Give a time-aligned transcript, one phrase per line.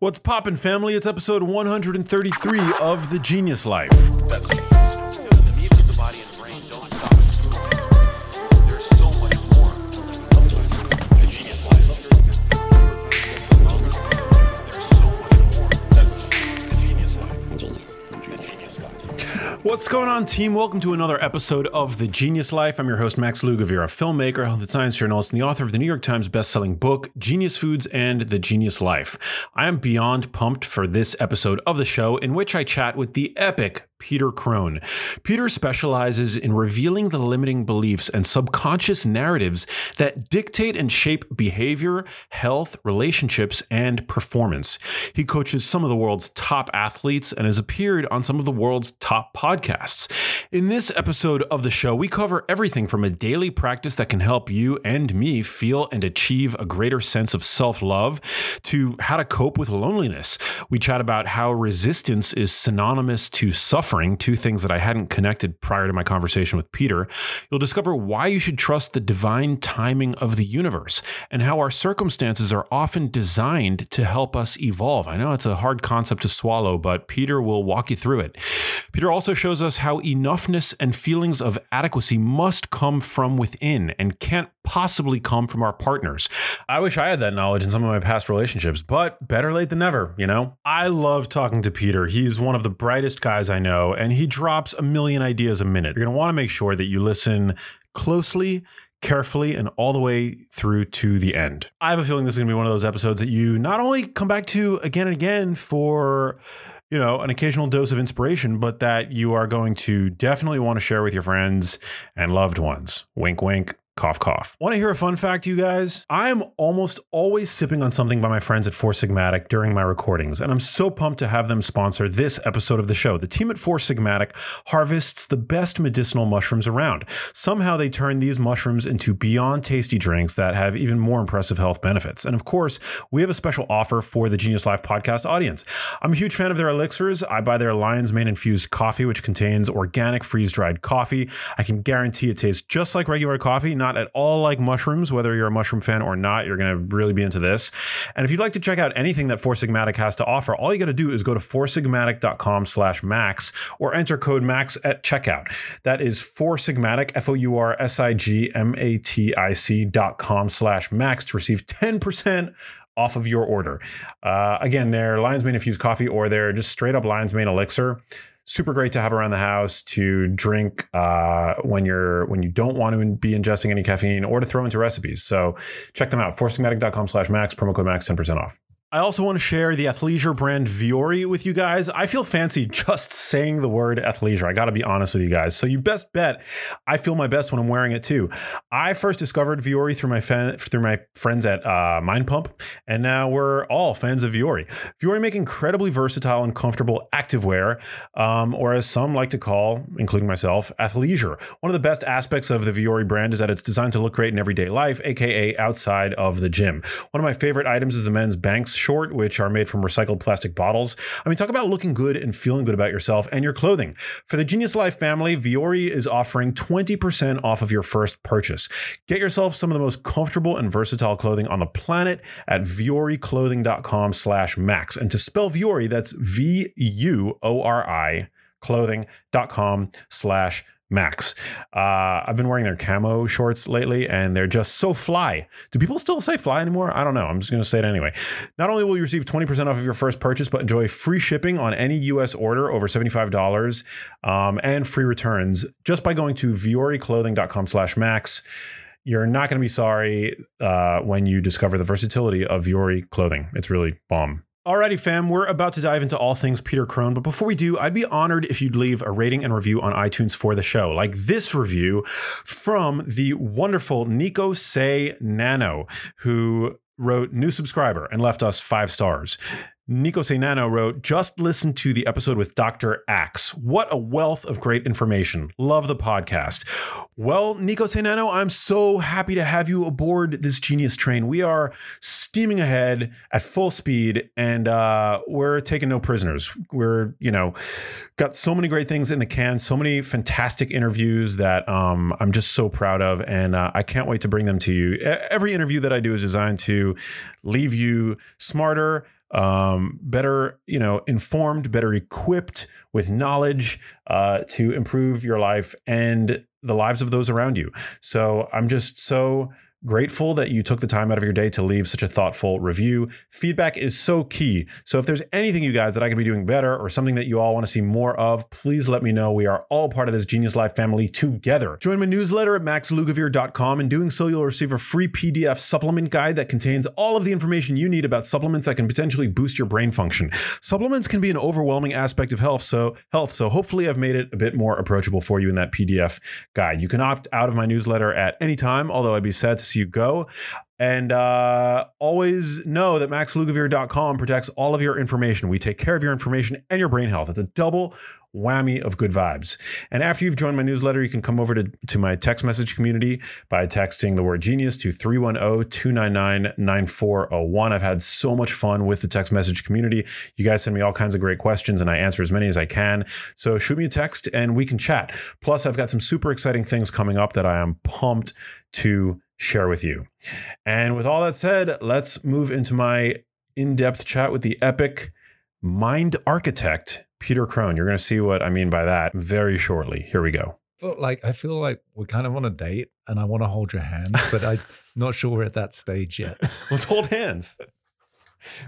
[0.00, 0.94] What's poppin', family?
[0.94, 3.90] It's episode 133 of The Genius Life.
[19.64, 20.54] What's going on, team?
[20.54, 22.78] Welcome to another episode of The Genius Life.
[22.78, 25.72] I'm your host, Max Lugavere, a filmmaker, health and science journalist, and the author of
[25.72, 29.48] the New York Times bestselling book, Genius Foods and The Genius Life.
[29.56, 33.14] I am beyond pumped for this episode of the show, in which I chat with
[33.14, 34.80] the epic Peter Crone.
[35.22, 39.66] Peter specializes in revealing the limiting beliefs and subconscious narratives
[39.96, 44.78] that dictate and shape behavior, health, relationships, and performance.
[45.14, 48.52] He coaches some of the world's top athletes and has appeared on some of the
[48.52, 50.10] world's top podcasts.
[50.52, 54.20] In this episode of the show, we cover everything from a daily practice that can
[54.20, 58.20] help you and me feel and achieve a greater sense of self love
[58.62, 60.38] to how to cope with loneliness.
[60.70, 63.87] We chat about how resistance is synonymous to suffering,
[64.18, 67.08] two things that I hadn't connected prior to my conversation with Peter.
[67.50, 71.70] You'll discover why you should trust the divine timing of the universe and how our
[71.70, 75.08] circumstances are often designed to help us evolve.
[75.08, 78.36] I know it's a hard concept to swallow, but Peter will walk you through it.
[78.92, 84.20] Peter also shows us how enoughness and feelings of adequacy must come from within and
[84.20, 86.28] can't possibly come from our partners.
[86.68, 89.70] I wish I had that knowledge in some of my past relationships, but better late
[89.70, 90.58] than never, you know?
[90.62, 92.06] I love talking to Peter.
[92.06, 95.64] He's one of the brightest guys I know, and he drops a million ideas a
[95.64, 95.96] minute.
[95.96, 97.56] You're going to want to make sure that you listen
[97.94, 98.64] closely
[99.00, 101.70] carefully and all the way through to the end.
[101.80, 103.58] I have a feeling this is going to be one of those episodes that you
[103.58, 106.40] not only come back to again and again for
[106.90, 110.76] you know, an occasional dose of inspiration, but that you are going to definitely want
[110.76, 111.78] to share with your friends
[112.16, 113.04] and loved ones.
[113.14, 113.74] Wink, wink.
[113.98, 114.56] Cough, cough.
[114.60, 116.06] Want to hear a fun fact, you guys?
[116.08, 119.82] I am almost always sipping on something by my friends at Four Sigmatic during my
[119.82, 123.18] recordings, and I'm so pumped to have them sponsor this episode of the show.
[123.18, 124.36] The team at Four Sigmatic
[124.68, 127.06] harvests the best medicinal mushrooms around.
[127.34, 131.82] Somehow they turn these mushrooms into beyond tasty drinks that have even more impressive health
[131.82, 132.24] benefits.
[132.24, 132.78] And of course,
[133.10, 135.64] we have a special offer for the Genius Life podcast audience.
[136.02, 137.24] I'm a huge fan of their elixirs.
[137.24, 141.28] I buy their Lion's Mane infused coffee, which contains organic freeze dried coffee.
[141.56, 145.12] I can guarantee it tastes just like regular coffee, not at all like mushrooms.
[145.12, 147.70] Whether you're a mushroom fan or not, you're going to really be into this.
[148.14, 150.72] And if you'd like to check out anything that Four Sigmatic has to offer, all
[150.72, 155.02] you got to do is go to foursigmatic.com slash max or enter code max at
[155.02, 155.46] checkout.
[155.82, 159.52] That is Four Sigmatic, F O U R S I G M A T I
[159.52, 162.54] C dot com slash max to receive 10%
[162.98, 163.80] off of your order.
[164.22, 168.02] Uh, again, they're Lion's Mane infused coffee or they're just straight up Lion's Mane elixir
[168.48, 172.76] super great to have around the house to drink uh, when you're when you don't
[172.76, 175.22] want to be ingesting any caffeine or to throw into recipes.
[175.22, 175.54] So
[175.92, 176.36] check them out.
[176.36, 178.58] Foursigmatic.com slash max, promo code max, 10% off.
[178.90, 181.90] I also want to share the athleisure brand Vuori with you guys.
[181.90, 184.44] I feel fancy just saying the word athleisure.
[184.44, 185.54] I got to be honest with you guys.
[185.54, 186.42] So you best bet
[186.86, 188.30] I feel my best when I'm wearing it too.
[188.72, 193.02] I first discovered Vuori through my fan, through my friends at uh, Mind Pump, and
[193.02, 194.66] now we're all fans of Vuori.
[195.02, 197.82] Vuori make incredibly versatile and comfortable activewear,
[198.14, 201.38] um, or as some like to call, including myself, athleisure.
[201.60, 204.14] One of the best aspects of the Vuori brand is that it's designed to look
[204.14, 206.82] great in everyday life, aka outside of the gym.
[207.10, 210.20] One of my favorite items is the men's Banks short, which are made from recycled
[210.20, 210.96] plastic bottles.
[211.24, 213.94] I mean, talk about looking good and feeling good about yourself and your clothing.
[214.26, 218.68] For the Genius Life family, Vuori is offering 20% off of your first purchase.
[219.06, 224.12] Get yourself some of the most comfortable and versatile clothing on the planet at VuoriClothing.com
[224.12, 224.96] slash max.
[224.96, 226.68] And to spell Vuori, that's V-U-O-R-I
[228.60, 230.77] clothing.com slash Max.
[231.74, 235.46] Uh, I've been wearing their camo shorts lately and they're just so fly.
[235.70, 236.96] Do people still say fly anymore?
[236.96, 237.26] I don't know.
[237.26, 238.12] I'm just going to say it anyway.
[238.58, 241.58] Not only will you receive 20% off of your first purchase, but enjoy free shipping
[241.58, 243.84] on any US order over $75
[244.24, 248.42] um, and free returns just by going to vuoriclothing.com slash max.
[249.04, 253.48] You're not going to be sorry uh, when you discover the versatility of Vuori clothing.
[253.54, 254.42] It's really bomb.
[254.68, 257.78] Alrighty, fam, we're about to dive into all things Peter Crone, but before we do,
[257.78, 260.90] I'd be honored if you'd leave a rating and review on iTunes for the show,
[260.90, 265.86] like this review from the wonderful Nico Say Nano,
[266.16, 269.38] who wrote new subscriber and left us five stars.
[269.90, 273.04] Nico Nano wrote, just listen to the episode with Dr.
[273.08, 273.54] Axe.
[273.54, 275.50] What a wealth of great information.
[275.56, 276.68] Love the podcast.
[277.16, 281.26] Well, Nico Nano, I'm so happy to have you aboard this genius train.
[281.26, 286.50] We are steaming ahead at full speed and uh, we're taking no prisoners.
[286.70, 287.54] We're, you know,
[288.16, 292.30] got so many great things in the can, so many fantastic interviews that um, I'm
[292.30, 293.22] just so proud of.
[293.22, 294.96] And uh, I can't wait to bring them to you.
[295.30, 296.94] Every interview that I do is designed to
[297.42, 305.24] leave you smarter um, better, you know, informed, better equipped with knowledge uh, to improve
[305.24, 307.70] your life and the lives of those around you.
[308.00, 309.52] So I'm just so
[309.86, 312.58] Grateful that you took the time out of your day to leave such a thoughtful
[312.58, 313.08] review.
[313.30, 314.66] Feedback is so key.
[314.84, 317.28] So if there's anything, you guys, that I could be doing better or something that
[317.28, 319.30] you all want to see more of, please let me know.
[319.30, 321.78] We are all part of this Genius Life family together.
[321.80, 323.78] Join my newsletter at maxlugavere.com.
[323.78, 327.30] In doing so, you'll receive a free PDF supplement guide that contains all of the
[327.30, 330.28] information you need about supplements that can potentially boost your brain function.
[330.60, 333.30] Supplements can be an overwhelming aspect of health, so health.
[333.30, 336.18] So hopefully, I've made it a bit more approachable for you in that PDF
[336.54, 336.82] guide.
[336.82, 339.67] You can opt out of my newsletter at any time, although I'd be sad to
[339.68, 340.26] see you go.
[340.80, 345.48] And uh, always know that maxlugavere.com protects all of your information.
[345.48, 347.28] We take care of your information and your brain health.
[347.28, 347.94] It's a double
[348.34, 349.56] whammy of good vibes.
[349.90, 352.76] And after you've joined my newsletter, you can come over to, to my text message
[352.76, 357.72] community by texting the word genius to 310 299 9401.
[357.72, 360.06] I've had so much fun with the text message community.
[360.36, 362.56] You guys send me all kinds of great questions and I answer as many as
[362.56, 363.04] I can.
[363.34, 365.12] So shoot me a text and we can chat.
[365.40, 368.34] Plus, I've got some super exciting things coming up that I am pumped
[368.74, 370.04] to share with you.
[370.66, 373.14] And with all that said, let's move into my
[373.56, 375.12] in depth chat with the epic
[375.62, 377.76] mind architect, Peter Crone.
[377.76, 380.02] You're going to see what I mean by that very shortly.
[380.02, 380.58] Here we go.
[380.78, 383.48] feel like I feel like we're kind of on a date and I want to
[383.48, 384.60] hold your hand, but I'm
[384.96, 386.38] not sure we're at that stage yet.
[386.70, 387.56] Let's hold hands.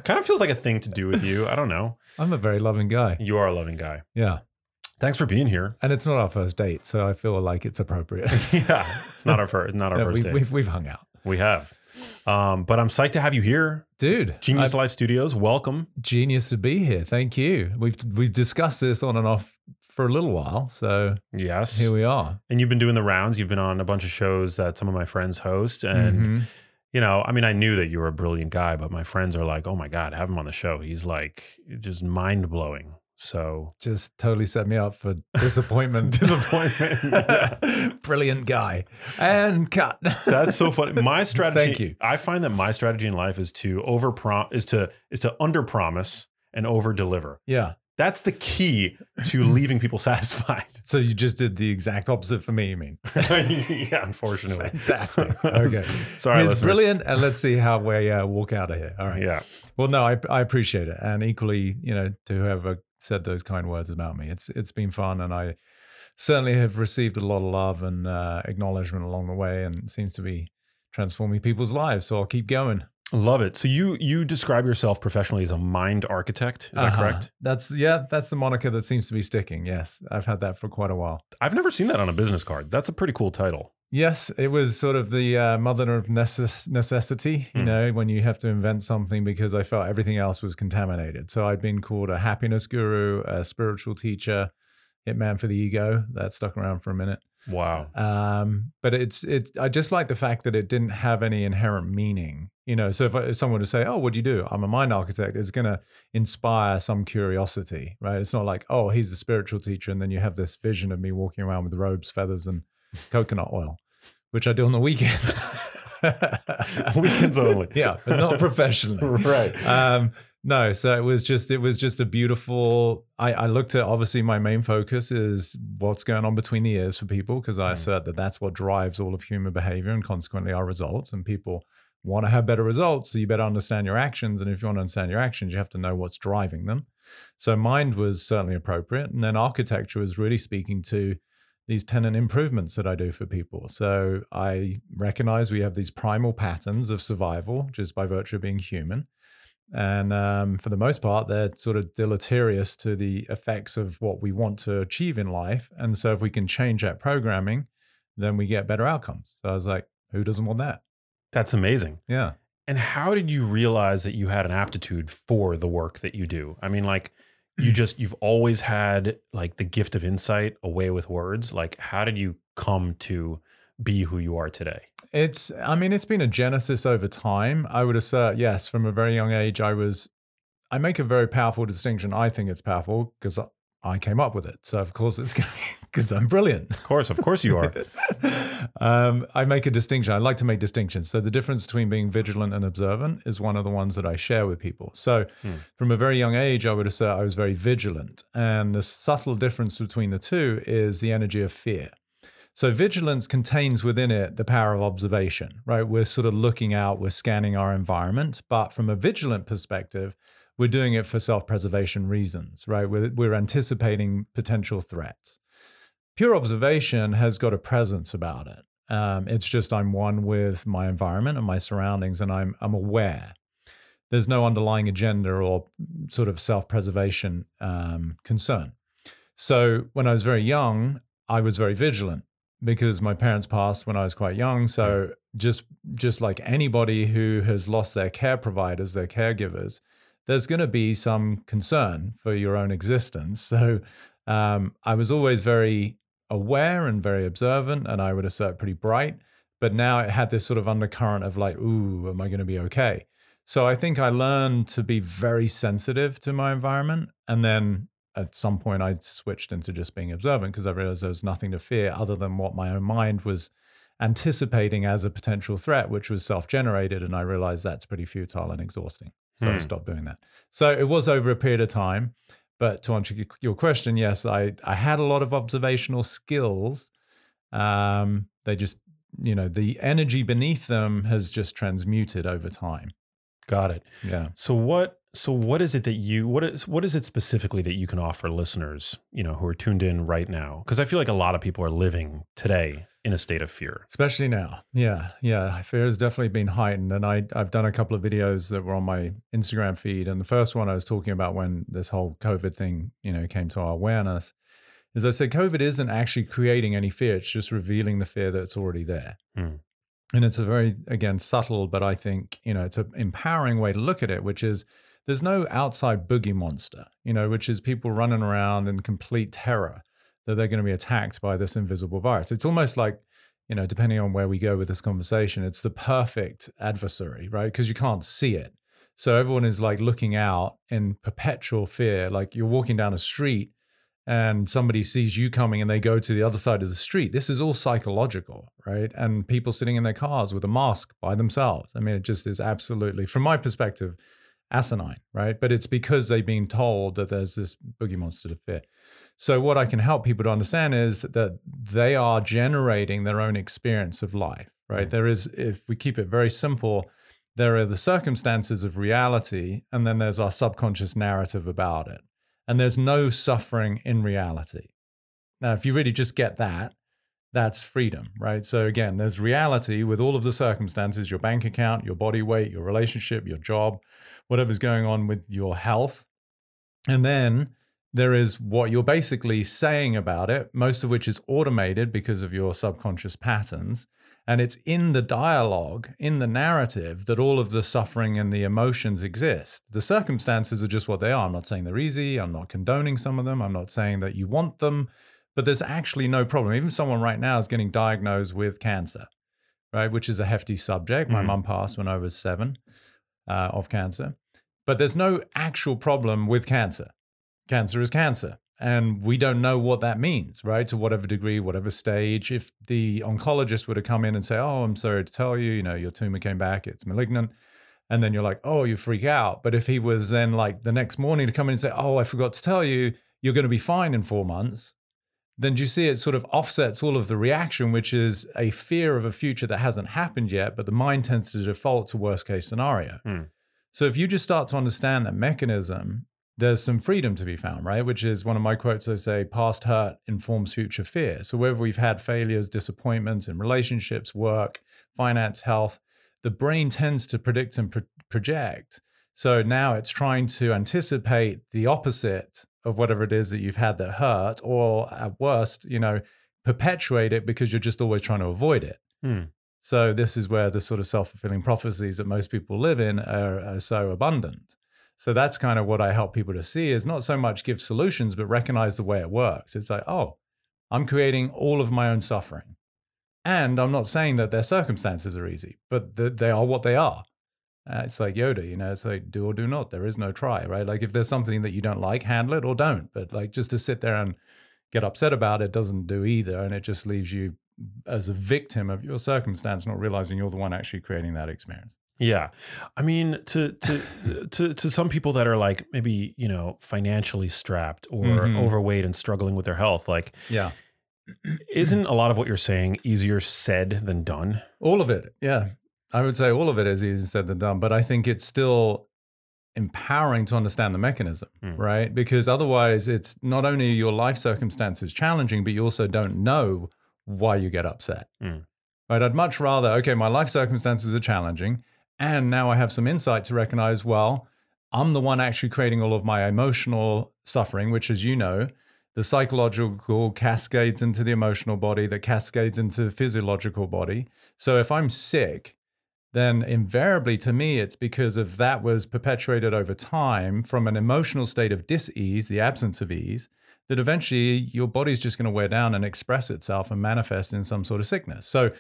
[0.05, 1.47] kind of feels like a thing to do with you.
[1.47, 1.99] I don't know.
[2.19, 3.17] I'm a very loving guy.
[3.21, 4.03] You are a loving guy.
[4.15, 4.39] Yeah.
[5.01, 5.77] Thanks for being here.
[5.83, 8.31] And it's not our first date, so I feel like it's appropriate.
[8.53, 10.35] yeah, it's not our first, not our Yeah, first we, date.
[10.35, 11.07] We've, we've hung out.
[11.25, 11.73] we have,
[12.27, 15.35] um, but I'm psyched to have you here, Dude, Genius I'm Life Studios.
[15.35, 15.87] Welcome.
[16.01, 17.03] genius to be here.
[17.05, 17.73] Thank you.
[17.79, 22.05] We've we've discussed this on and off for a little while, so Yes, here we
[22.05, 22.39] are.
[22.51, 23.39] and you've been doing the rounds.
[23.39, 26.43] You've been on a bunch of shows that some of my friends host, and Mhm.
[26.93, 29.35] you know, I mean, I knew that you were a brilliant guy, but my friends
[29.37, 30.79] are like, "Oh my god, have him on the show.
[30.81, 31.43] He's like
[31.81, 36.19] just mind blowing." So just totally set me up for disappointment.
[36.19, 38.03] disappointment.
[38.03, 38.87] Brilliant guy.
[39.19, 39.99] And cut.
[40.25, 41.01] That's so funny.
[41.03, 41.67] My strategy.
[41.67, 41.97] Thank you.
[42.01, 45.37] I find that my strategy in life is to over prom is to is to
[45.39, 47.41] under promise and over deliver.
[47.47, 47.75] Yeah.
[47.99, 48.97] That's the key
[49.27, 50.65] to leaving people satisfied.
[50.85, 52.97] So you just did the exact opposite for me, you mean?
[53.15, 54.71] yeah, unfortunately.
[54.71, 55.45] Fantastic.
[55.45, 55.85] Okay.
[56.17, 56.63] Sorry, listeners.
[56.63, 57.03] brilliant.
[57.05, 58.95] And let's see how we uh, walk out of here.
[58.99, 59.23] All right.
[59.23, 59.43] Yeah.
[59.77, 60.97] Well, no, I, I appreciate it.
[61.03, 64.91] And equally, you know, to whoever said those kind words about me, it's it's been
[64.93, 65.21] fun.
[65.21, 65.57] And I
[66.17, 69.65] certainly have received a lot of love and uh, acknowledgement along the way.
[69.65, 70.53] And it seems to be
[70.93, 72.07] transforming people's lives.
[72.07, 72.85] So I'll keep going.
[73.13, 73.57] Love it.
[73.57, 76.71] So you you describe yourself professionally as a mind architect.
[76.75, 77.03] Is that Uh-huh.
[77.03, 77.33] correct?
[77.41, 79.67] That's, yeah, that's the moniker that seems to be sticking.
[79.67, 80.01] Yes.
[80.13, 81.21] I've had that for quite a while.
[81.41, 82.71] I've never seen that on a business card.
[82.71, 83.75] That's a pretty cool title.
[83.93, 87.67] Yes, it was sort of the uh, mother of necess- necessity, you Hmm.
[87.67, 91.29] know, when you have to invent something because I felt everything else was contaminated.
[91.31, 94.51] So I'd been called a happiness guru, a spiritual teacher,
[95.09, 96.05] hitman for the ego.
[96.13, 97.19] That stuck around for a minute.
[97.49, 97.89] Wow.
[97.97, 101.89] Um, but it's it's I just like the fact that it didn't have any inherent
[101.91, 102.91] meaning, you know.
[102.93, 104.69] So if, I, if someone were to say, "Oh, what do you do?" I'm a
[104.69, 105.37] mind architect.
[105.37, 105.81] It's going to
[106.13, 108.21] inspire some curiosity, right?
[108.21, 111.01] It's not like, "Oh, he's a spiritual teacher," and then you have this vision of
[111.01, 112.63] me walking around with robes, feathers, and
[113.11, 113.77] coconut oil,
[114.31, 115.19] which I do on the weekend.
[116.97, 117.69] Weekends only.
[117.75, 119.55] yeah, but not professionally Right.
[119.67, 123.85] um no so it was just it was just a beautiful i i looked at
[123.85, 127.69] obviously my main focus is what's going on between the ears for people because i
[127.69, 127.75] Mm.
[127.75, 131.63] assert that that's what drives all of human behavior and consequently our results and people
[132.05, 134.77] want to have better results so you better understand your actions and if you want
[134.77, 136.87] to understand your actions you have to know what's driving them
[137.37, 141.15] so mind was certainly appropriate and then architecture was really speaking to
[141.71, 143.69] these tenant improvements that I do for people.
[143.69, 148.59] So I recognize we have these primal patterns of survival just by virtue of being
[148.59, 149.07] human.
[149.73, 154.21] And um, for the most part, they're sort of deleterious to the effects of what
[154.21, 155.71] we want to achieve in life.
[155.79, 157.69] And so if we can change that programming,
[158.17, 159.37] then we get better outcomes.
[159.41, 160.83] So I was like, who doesn't want that?
[161.31, 162.01] That's amazing.
[162.09, 162.33] Yeah.
[162.67, 166.27] And how did you realize that you had an aptitude for the work that you
[166.27, 166.57] do?
[166.61, 167.13] I mean, like
[167.63, 171.53] you just you've always had like the gift of insight, a way with words.
[171.53, 173.41] Like, how did you come to
[173.83, 174.83] be who you are today?
[175.13, 177.67] It's, I mean, it's been a genesis over time.
[177.69, 180.09] I would assert, yes, from a very young age, I was,
[180.71, 182.13] I make a very powerful distinction.
[182.13, 183.39] I think it's powerful because
[183.83, 184.57] I came up with it.
[184.63, 185.35] So, of course, it's
[185.83, 186.71] because I'm brilliant.
[186.71, 187.73] Of course, of course you are.
[188.81, 190.13] um, I make a distinction.
[190.13, 191.11] I like to make distinctions.
[191.11, 194.17] So, the difference between being vigilant and observant is one of the ones that I
[194.17, 194.91] share with people.
[194.95, 195.55] So, Hmm.
[195.77, 198.25] from a very young age, I would assert I was very vigilant.
[198.35, 201.91] And the subtle difference between the two is the energy of fear.
[202.53, 205.85] So vigilance contains within it the power of observation, right?
[205.87, 210.17] We're sort of looking out, we're scanning our environment, but from a vigilant perspective,
[210.61, 212.85] we're doing it for self-preservation reasons, right?
[212.85, 215.39] We're, we're anticipating potential threats.
[216.17, 218.95] Pure observation has got a presence about it.
[218.95, 223.33] Um, it's just I'm one with my environment and my surroundings, and I'm I'm aware.
[224.11, 225.65] There's no underlying agenda or
[226.09, 228.73] sort of self-preservation um, concern.
[229.37, 232.25] So when I was very young, I was very vigilant
[232.63, 234.69] because my parents passed when I was quite young.
[234.69, 235.63] So just
[235.97, 239.81] just like anybody who has lost their care providers, their caregivers,
[240.31, 243.41] there's going to be some concern for your own existence.
[243.41, 243.81] So
[244.27, 245.97] um, I was always very
[246.31, 249.19] aware and very observant, and I would assert pretty bright.
[249.61, 252.45] But now it had this sort of undercurrent of like, ooh, am I going to
[252.45, 253.07] be okay?
[253.45, 258.35] So I think I learned to be very sensitive to my environment, and then at
[258.35, 261.59] some point I switched into just being observant because I realized there was nothing to
[261.59, 263.51] fear other than what my own mind was
[264.01, 268.61] anticipating as a potential threat, which was self-generated, and I realized that's pretty futile and
[268.61, 269.11] exhausting.
[269.43, 269.59] So I Hmm.
[269.59, 270.19] stopped doing that.
[270.51, 272.15] So it was over a period of time.
[272.59, 276.91] But to answer your question, yes, I, I had a lot of observational skills.
[277.53, 278.79] Um, they just,
[279.19, 282.91] you know, the energy beneath them has just transmuted over time.
[283.47, 283.83] Got it.
[284.03, 284.29] Yeah.
[284.35, 287.75] So what so what is it that you what is what is it specifically that
[287.75, 290.63] you can offer listeners, you know, who are tuned in right now?
[290.65, 293.51] Because I feel like a lot of people are living today in a state of
[293.51, 293.87] fear.
[293.89, 294.61] Especially now.
[294.73, 295.11] Yeah.
[295.23, 295.63] Yeah.
[295.63, 296.93] Fear has definitely been heightened.
[296.93, 300.07] And I, I've done a couple of videos that were on my Instagram feed.
[300.07, 303.27] And the first one I was talking about when this whole COVID thing, you know,
[303.27, 304.33] came to our awareness
[304.95, 307.17] is I said COVID isn't actually creating any fear.
[307.17, 309.17] It's just revealing the fear that's already there.
[309.35, 309.57] Hmm.
[310.13, 313.73] And it's a very, again, subtle, but I think, you know, it's an empowering way
[313.73, 314.65] to look at it, which is
[315.07, 319.83] there's no outside boogie monster, you know, which is people running around in complete terror
[320.31, 322.33] that they're going to be attacked by this invisible virus.
[322.33, 322.99] It's almost like,
[323.49, 327.47] you know, depending on where we go with this conversation, it's the perfect adversary, right?
[327.47, 328.55] Because you can't see it.
[328.97, 332.11] So everyone is like looking out in perpetual fear.
[332.11, 333.51] Like you're walking down a street
[334.07, 337.13] and somebody sees you coming and they go to the other side of the street.
[337.13, 338.93] This is all psychological, right?
[338.95, 341.73] And people sitting in their cars with a mask by themselves.
[341.75, 343.97] I mean, it just is absolutely, from my perspective,
[344.51, 345.41] asinine, right?
[345.41, 348.63] But it's because they've been told that there's this boogie monster to fear.
[349.21, 353.37] So, what I can help people to understand is that they are generating their own
[353.37, 354.87] experience of life, right?
[354.87, 354.91] Mm.
[354.91, 356.91] There is, if we keep it very simple,
[357.37, 362.01] there are the circumstances of reality, and then there's our subconscious narrative about it.
[362.49, 364.69] And there's no suffering in reality.
[365.43, 366.73] Now, if you really just get that,
[367.35, 368.47] that's freedom, right?
[368.47, 372.51] So, again, there's reality with all of the circumstances your bank account, your body weight,
[372.51, 373.81] your relationship, your job,
[374.29, 376.07] whatever's going on with your health.
[376.89, 377.51] And then
[377.93, 382.33] there is what you're basically saying about it, most of which is automated because of
[382.33, 383.87] your subconscious patterns.
[384.27, 388.45] And it's in the dialogue, in the narrative, that all of the suffering and the
[388.45, 389.63] emotions exist.
[389.71, 391.27] The circumstances are just what they are.
[391.27, 392.19] I'm not saying they're easy.
[392.19, 393.43] I'm not condoning some of them.
[393.43, 394.89] I'm not saying that you want them,
[395.35, 396.55] but there's actually no problem.
[396.55, 399.07] Even someone right now is getting diagnosed with cancer,
[399.73, 399.91] right?
[399.91, 401.11] Which is a hefty subject.
[401.11, 401.27] My Mhm.
[401.27, 402.59] mum passed when I was seven
[403.29, 404.15] uh, of cancer,
[404.67, 406.89] but there's no actual problem with cancer
[407.51, 408.39] cancer is cancer.
[408.61, 410.69] And we don't know what that means, right?
[410.69, 412.31] To whatever degree, whatever stage.
[412.31, 415.53] If the oncologist were to come in and say, Oh, I'm sorry to tell you,
[415.53, 417.31] you know, your tumor came back, it's malignant.
[417.89, 419.43] And then you're like, Oh, you freak out.
[419.43, 421.97] But if he was then like the next morning to come in and say, Oh,
[421.97, 422.93] I forgot to tell you,
[423.23, 424.75] you're going to be fine in four months,
[425.39, 428.51] then do you see it sort of offsets all of the reaction, which is a
[428.51, 431.97] fear of a future that hasn't happened yet, but the mind tends to default to
[431.97, 432.99] worst case scenario.
[433.05, 433.23] Hmm.
[433.73, 436.07] So if you just start to understand that mechanism,
[436.41, 437.85] there's some freedom to be found, right?
[437.85, 441.23] Which is one of my quotes I say, past hurt informs future fear.
[441.23, 444.61] So whether we've had failures, disappointments in relationships, work,
[444.97, 445.79] finance, health,
[446.23, 448.81] the brain tends to predict and pro- project.
[449.15, 453.79] So now it's trying to anticipate the opposite of whatever it is that you've had
[453.79, 456.01] that hurt, or at worst, you know,
[456.45, 458.79] perpetuate it because you're just always trying to avoid it.
[459.03, 459.25] Hmm.
[459.61, 463.41] So this is where the sort of self-fulfilling prophecies that most people live in are,
[463.41, 464.57] are so abundant.
[465.01, 467.59] So that's kind of what I help people to see is not so much give
[467.59, 469.57] solutions, but recognize the way it works.
[469.57, 470.19] It's like, oh,
[470.71, 472.57] I'm creating all of my own suffering.
[473.25, 476.77] And I'm not saying that their circumstances are easy, but th- they are what they
[476.77, 477.05] are.
[477.67, 479.71] Uh, it's like Yoda, you know, it's like do or do not.
[479.71, 480.67] There is no try, right?
[480.67, 482.93] Like if there's something that you don't like, handle it or don't.
[482.93, 484.17] But like just to sit there and
[484.71, 486.41] get upset about it doesn't do either.
[486.41, 487.37] And it just leaves you
[487.87, 491.79] as a victim of your circumstance, not realizing you're the one actually creating that experience.
[492.01, 492.31] Yeah.
[492.77, 497.29] I mean, to to to to some people that are like maybe, you know, financially
[497.29, 498.43] strapped or Mhm.
[498.45, 500.51] overweight and struggling with their health, like Yeah.
[501.55, 504.43] isn't a lot of what you're saying easier said than done?
[504.61, 505.15] All of it.
[505.21, 505.51] Yeah.
[505.93, 508.25] I would say all of it is easier said than done, but I think it's
[508.25, 508.87] still
[509.57, 511.59] empowering to understand the mechanism, Mm.
[511.59, 511.93] right?
[511.95, 516.69] Because otherwise, it's not only your life circumstances challenging, but you also don't know
[517.05, 518.09] why you get upset.
[518.23, 518.45] Mm.
[518.89, 519.03] Right?
[519.03, 521.65] I'd much rather, okay, my life circumstances are challenging,
[522.01, 524.27] and now I have some insight to recognize, well,
[524.73, 528.49] I'm the one actually creating all of my emotional suffering, which, as you know,
[528.95, 534.07] the psychological cascades into the emotional body, that cascades into the physiological body.
[534.37, 535.57] So if I'm sick,
[536.13, 541.27] then invariably to me, it's because of that was perpetuated over time from an emotional
[541.27, 543.29] state of dis-ease, the absence of ease,
[543.69, 547.45] that eventually your body's just going to wear down and express itself and manifest in
[547.45, 548.27] some sort of sickness.
[548.27, 548.51] So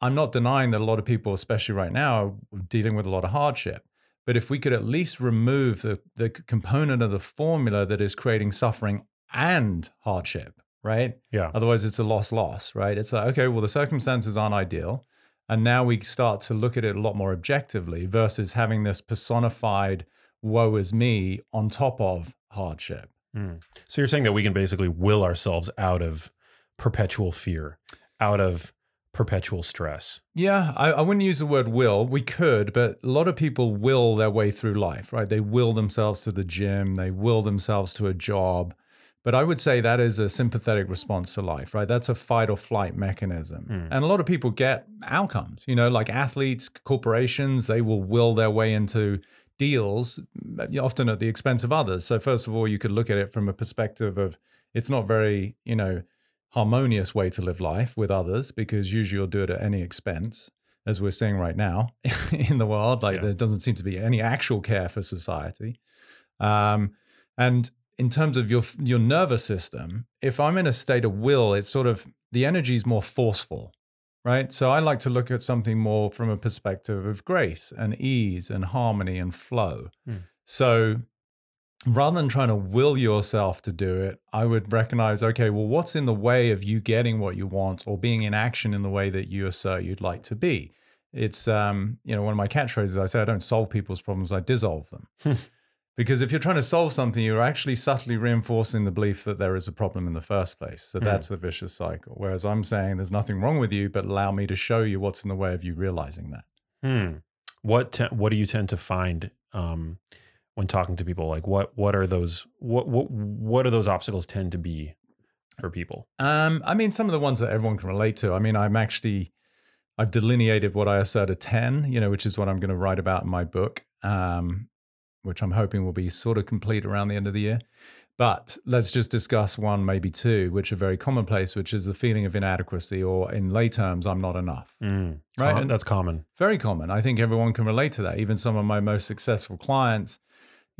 [0.00, 3.10] I'm not denying that a lot of people, especially right now, are dealing with a
[3.10, 3.86] lot of hardship.
[4.26, 8.14] But if we could at least remove the, the component of the formula that is
[8.14, 11.18] creating suffering and hardship, right?
[11.32, 11.50] Yeah.
[11.54, 12.96] Otherwise, it's a loss loss, right?
[12.96, 15.04] It's like, okay, well, the circumstances aren't ideal.
[15.48, 19.00] And now we start to look at it a lot more objectively versus having this
[19.00, 20.06] personified
[20.42, 23.10] woe is me on top of hardship.
[23.36, 23.60] Mm.
[23.88, 26.30] So you're saying that we can basically will ourselves out of
[26.78, 27.78] perpetual fear,
[28.20, 28.72] out of
[29.12, 30.20] perpetual stress.
[30.34, 32.06] Yeah, I, I wouldn't use the word will.
[32.06, 35.28] We could, but a lot of people will their way through life, right?
[35.28, 38.74] They will themselves to the gym, they will themselves to a job.
[39.22, 41.86] But I would say that is a sympathetic response to life, right?
[41.86, 43.66] That's a fight or flight mechanism.
[43.70, 43.88] Mm.
[43.90, 48.32] And a lot of people get outcomes, you know, like athletes, corporations, they will will
[48.32, 49.18] their way into
[49.58, 50.18] deals,
[50.80, 52.06] often at the expense of others.
[52.06, 54.38] So, first of all, you could look at it from a perspective of
[54.72, 56.00] it's not very, you know,
[56.50, 60.50] harmonious way to live life with others because usually you'll do it at any expense
[60.86, 61.88] as we're seeing right now
[62.32, 63.22] in the world like Yeah.
[63.22, 65.78] there doesn't seem to be any actual care for society
[66.40, 66.92] um,
[67.38, 71.54] and in terms of your your nervous system if i'm in a state of will
[71.54, 73.72] it's sort of the energy is more forceful
[74.24, 77.94] right so i like to look at something more from a perspective of grace and
[78.00, 80.16] ease and harmony and flow Hmm.
[80.44, 80.96] so
[81.86, 85.96] rather than trying to will yourself to do it, I would recognize, okay, well, what's
[85.96, 88.90] in the way of you getting what you want or being in action in the
[88.90, 90.72] way that you assert you'd like to be?
[91.12, 94.30] It's, um, you know, one of my catchphrases, I say, I don't solve people's problems,
[94.30, 95.38] I dissolve them.
[95.96, 99.56] because if you're trying to solve something, you're actually subtly reinforcing the belief that there
[99.56, 100.82] is a problem in the first place.
[100.82, 101.04] So Hmm.
[101.06, 102.14] that's the vicious cycle.
[102.16, 105.24] Whereas I'm saying there's nothing wrong with you, but allow me to show you what's
[105.24, 106.44] in the way of you realizing that.
[106.82, 107.16] Hmm.
[107.62, 109.98] What te- what do you tend to find um,
[110.60, 111.26] when talking to people?
[111.26, 114.94] Like what what are those what what what do those obstacles tend to be
[115.58, 116.06] for people?
[116.18, 118.34] Um, I mean, some of the ones that everyone can relate to.
[118.34, 119.32] I mean, I'm actually,
[119.98, 122.76] I've delineated what I assert a 10, you know, which is what I'm going to
[122.76, 124.68] write about in my book, um,
[125.22, 127.58] which I'm hoping will be sort of complete around the end of the year.
[128.18, 132.26] But let's just discuss one, maybe two, which are very commonplace, which is the feeling
[132.26, 134.76] of inadequacy, or in lay terms, I'm not enough.
[134.82, 135.20] Mm.
[135.38, 136.26] Right, Com- and- that's common.
[136.38, 136.90] Very common.
[136.90, 138.18] I think everyone can relate to that.
[138.18, 140.18] Even some of my most successful clients,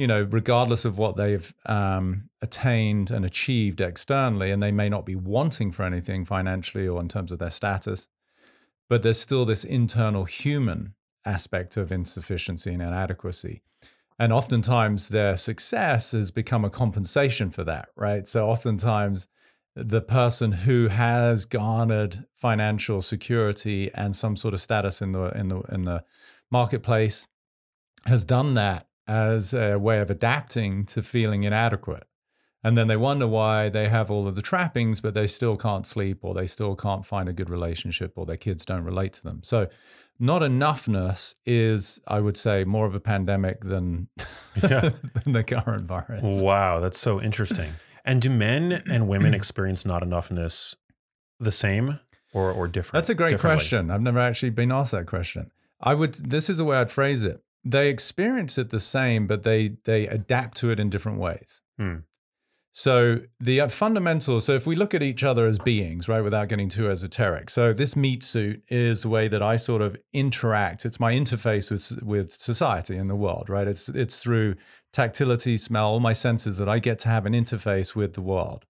[0.01, 5.05] you know, regardless of what they've um, attained and achieved externally, and they may not
[5.05, 8.09] be wanting for anything financially or in terms of their status,
[8.89, 10.95] but there's still this internal human
[11.27, 13.61] aspect of insufficiency and inadequacy.
[14.19, 18.27] And oftentimes their success has become a compensation for that, right?
[18.27, 19.29] So oftentimes
[19.77, 25.49] the person who has garnered financial security and some sort of status in the in
[25.49, 26.03] the in the
[26.51, 27.29] marketplace
[28.07, 32.05] has done that as a way of adapting to feeling inadequate.
[32.63, 35.87] And then they wonder why they have all of the trappings, but they still can't
[35.87, 39.23] sleep or they still can't find a good relationship or their kids don't relate to
[39.23, 39.41] them.
[39.43, 39.69] So,
[40.23, 44.09] not enoughness is, I would say, more of a pandemic than,
[44.63, 44.91] Yeah.
[45.25, 46.43] than the current virus.
[46.43, 47.73] Wow, that's so interesting.
[48.05, 50.75] And do men and women experience not enoughness
[51.39, 51.99] the same
[52.35, 52.93] or or different?
[52.93, 53.91] That's a great question.
[53.91, 55.51] I've never actually been asked that question.
[55.81, 56.15] I would.
[56.15, 57.43] This is the way I'd phrase it.
[57.65, 61.61] They experience it the same, but they they adapt to it in different ways.
[61.79, 61.97] Hmm.
[62.73, 64.41] So the uh, fundamental.
[64.41, 67.51] So if we look at each other as beings, right, without getting too esoteric.
[67.51, 70.87] So this meat suit is the way that I sort of interact.
[70.87, 73.67] It's my interface with with society and the world, right?
[73.67, 74.55] It's it's through
[74.93, 78.65] tactility, smell, all my senses that I get to have an interface with the world.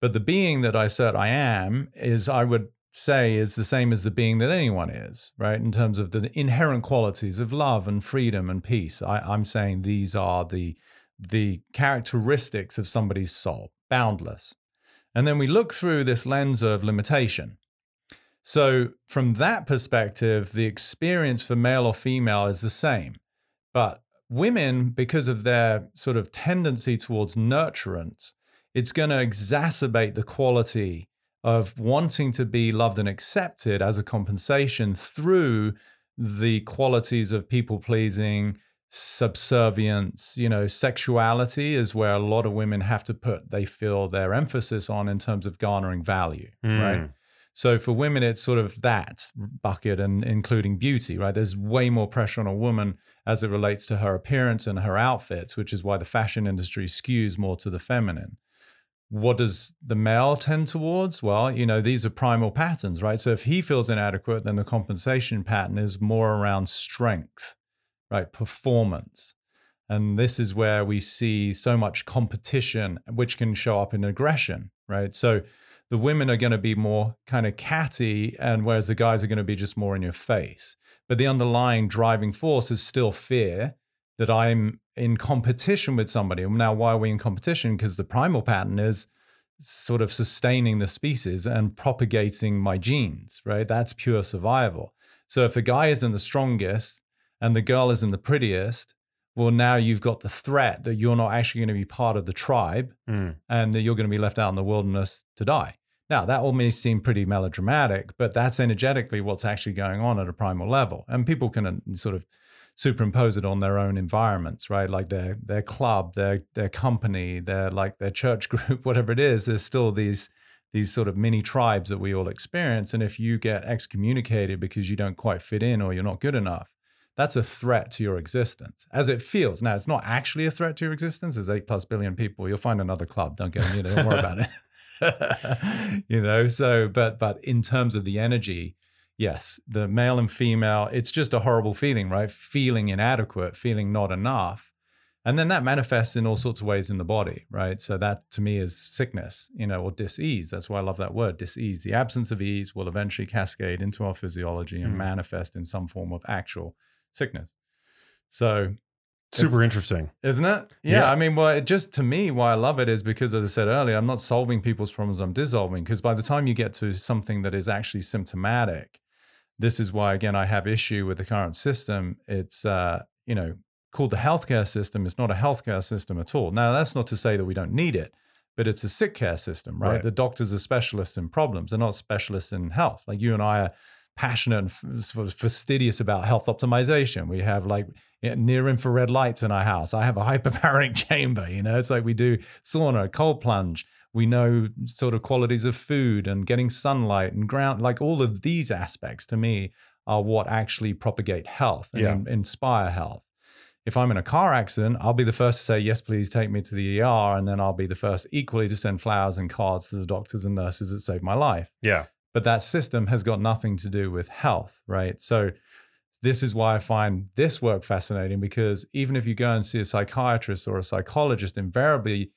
[0.00, 3.92] But the being that I assert I am is, I would say, is the same
[3.92, 5.60] as the being that anyone is, right?
[5.60, 9.02] In terms of the inherent qualities of love and freedom and peace.
[9.02, 10.76] I, I'm saying these are the
[11.18, 14.54] the characteristics of somebody's soul, boundless.
[15.14, 17.56] And then we look through this lens of limitation.
[18.42, 23.16] So, from that perspective, the experience for male or female is the same.
[23.72, 28.32] But women, because of their sort of tendency towards nurturance,
[28.74, 31.08] it's going to exacerbate the quality
[31.46, 35.72] of wanting to be loved and accepted as a compensation through
[36.18, 38.58] the qualities of people pleasing,
[38.90, 44.08] subservience, you know, sexuality is where a lot of women have to put, they feel
[44.08, 47.02] their emphasis on in terms of garnering value, right?
[47.02, 47.12] Mm.
[47.52, 49.30] So for women, it's sort of that
[49.62, 51.32] bucket and including beauty, right?
[51.32, 54.98] There's way more pressure on a woman as it relates to her appearance and her
[54.98, 58.36] outfits, which is why the fashion industry skews more to the feminine.
[59.08, 61.22] What does the male tend towards?
[61.22, 63.20] Well, you know, these are primal patterns, right?
[63.20, 67.56] So if he feels inadequate, then the compensation pattern is more around strength,
[68.10, 68.32] right?
[68.32, 69.34] Performance.
[69.88, 74.70] And this is where we see so much competition, which can show up in aggression,
[74.88, 75.14] right?
[75.14, 75.42] So
[75.90, 79.28] the women are going to be more kind of catty, and whereas the guys are
[79.28, 80.76] going to be just more in your face.
[81.08, 83.76] But the underlying driving force is still fear
[84.18, 86.46] that I'm in competition with somebody.
[86.46, 87.76] Now, why are we in competition?
[87.76, 89.06] Because the primal pattern is
[89.58, 93.66] sort of sustaining the species and propagating my genes, right?
[93.66, 94.94] That's pure survival.
[95.28, 97.00] So if the guy isn't the strongest
[97.40, 98.94] and the girl isn't the prettiest,
[99.34, 102.24] well, now you've got the threat that you're not actually going to be part of
[102.26, 103.36] the tribe Mm.
[103.48, 105.74] and that you're going to be left out in the wilderness to die.
[106.08, 110.28] Now, that all may seem pretty melodramatic, but that's energetically what's actually going on at
[110.28, 111.04] a primal level.
[111.08, 112.24] And people can uh, sort of
[112.76, 114.88] superimpose it on their own environments, right?
[114.88, 119.46] Like their their club, their their company, their like their church group, whatever it is,
[119.46, 120.28] there's still these
[120.72, 122.92] these sort of mini tribes that we all experience.
[122.92, 126.34] And if you get excommunicated because you don't quite fit in or you're not good
[126.34, 126.70] enough,
[127.16, 129.62] that's a threat to your existence as it feels.
[129.62, 131.36] Now, it's not actually a threat to your existence.
[131.36, 132.46] There's eight plus billion people.
[132.46, 133.38] You'll find another club.
[133.38, 136.04] Don't get, you know, don't worry about it.
[136.08, 138.76] you know, so, but, but in terms of the energy,
[139.18, 142.30] yes, the male and female, it's just a horrible feeling, right?
[142.30, 144.72] Feeling inadequate, feeling not enough.
[145.24, 147.80] And then that manifests in all sorts of ways in the body, right?
[147.80, 150.50] So that to me is sickness, you know, or dis-ease.
[150.50, 151.82] That's why I love that word, dis-ease.
[151.82, 154.98] The absence of ease will eventually cascade into our physiology and Mm.
[154.98, 156.76] manifest in some form of actual
[157.10, 157.50] sickness.
[158.28, 158.76] So,
[159.32, 160.10] Super interesting.
[160.22, 160.70] isn't it?
[160.84, 161.10] Yeah, Yeah.
[161.10, 163.48] I mean, well, it just to me, why I love it is because, as I
[163.48, 165.82] said earlier, I'm not solving people's problems, I'm dissolving.
[165.82, 169.00] Because by the time you get to something that is actually symptomatic,
[169.58, 172.16] this is why, again, I have issue with the current system.
[172.26, 173.54] It's, uh, you know,
[173.92, 175.06] called the healthcare system.
[175.06, 176.50] It's not a healthcare system at all.
[176.50, 178.12] Now, that's not to say that we don't need it,
[178.56, 179.92] but it's a sick care system, right?
[179.92, 180.02] Right.
[180.02, 181.70] The doctors are specialists in problems.
[181.70, 183.04] They're not specialists in health.
[183.06, 183.72] Like you and I are
[184.16, 187.28] passionate and f- sort of fastidious about health optimization.
[187.28, 187.86] We have like
[188.22, 189.94] near infrared lights in our house.
[189.94, 193.86] I have a hyperbaric chamber, you know, it's like we do sauna, cold plunge.
[194.16, 198.40] We know sort of qualities of food and getting sunlight and ground, like all of
[198.40, 199.72] these aspects to me
[200.06, 202.12] are what actually propagate health and Yeah.
[202.14, 203.22] in- inspire health.
[203.84, 206.50] If I'm in a car accident, I'll be the first to say, yes, please take
[206.50, 207.36] me to the ER.
[207.36, 210.44] And then I'll be the first equally to send flowers and cards to the doctors
[210.46, 212.06] and nurses that saved my life Yeah.
[212.34, 215.20] but that system has got nothing to do with health, right?
[215.20, 215.50] So
[216.22, 219.78] this is why I find this work fascinating because even if you go and see
[219.80, 222.30] a psychiatrist or a psychologist, invariably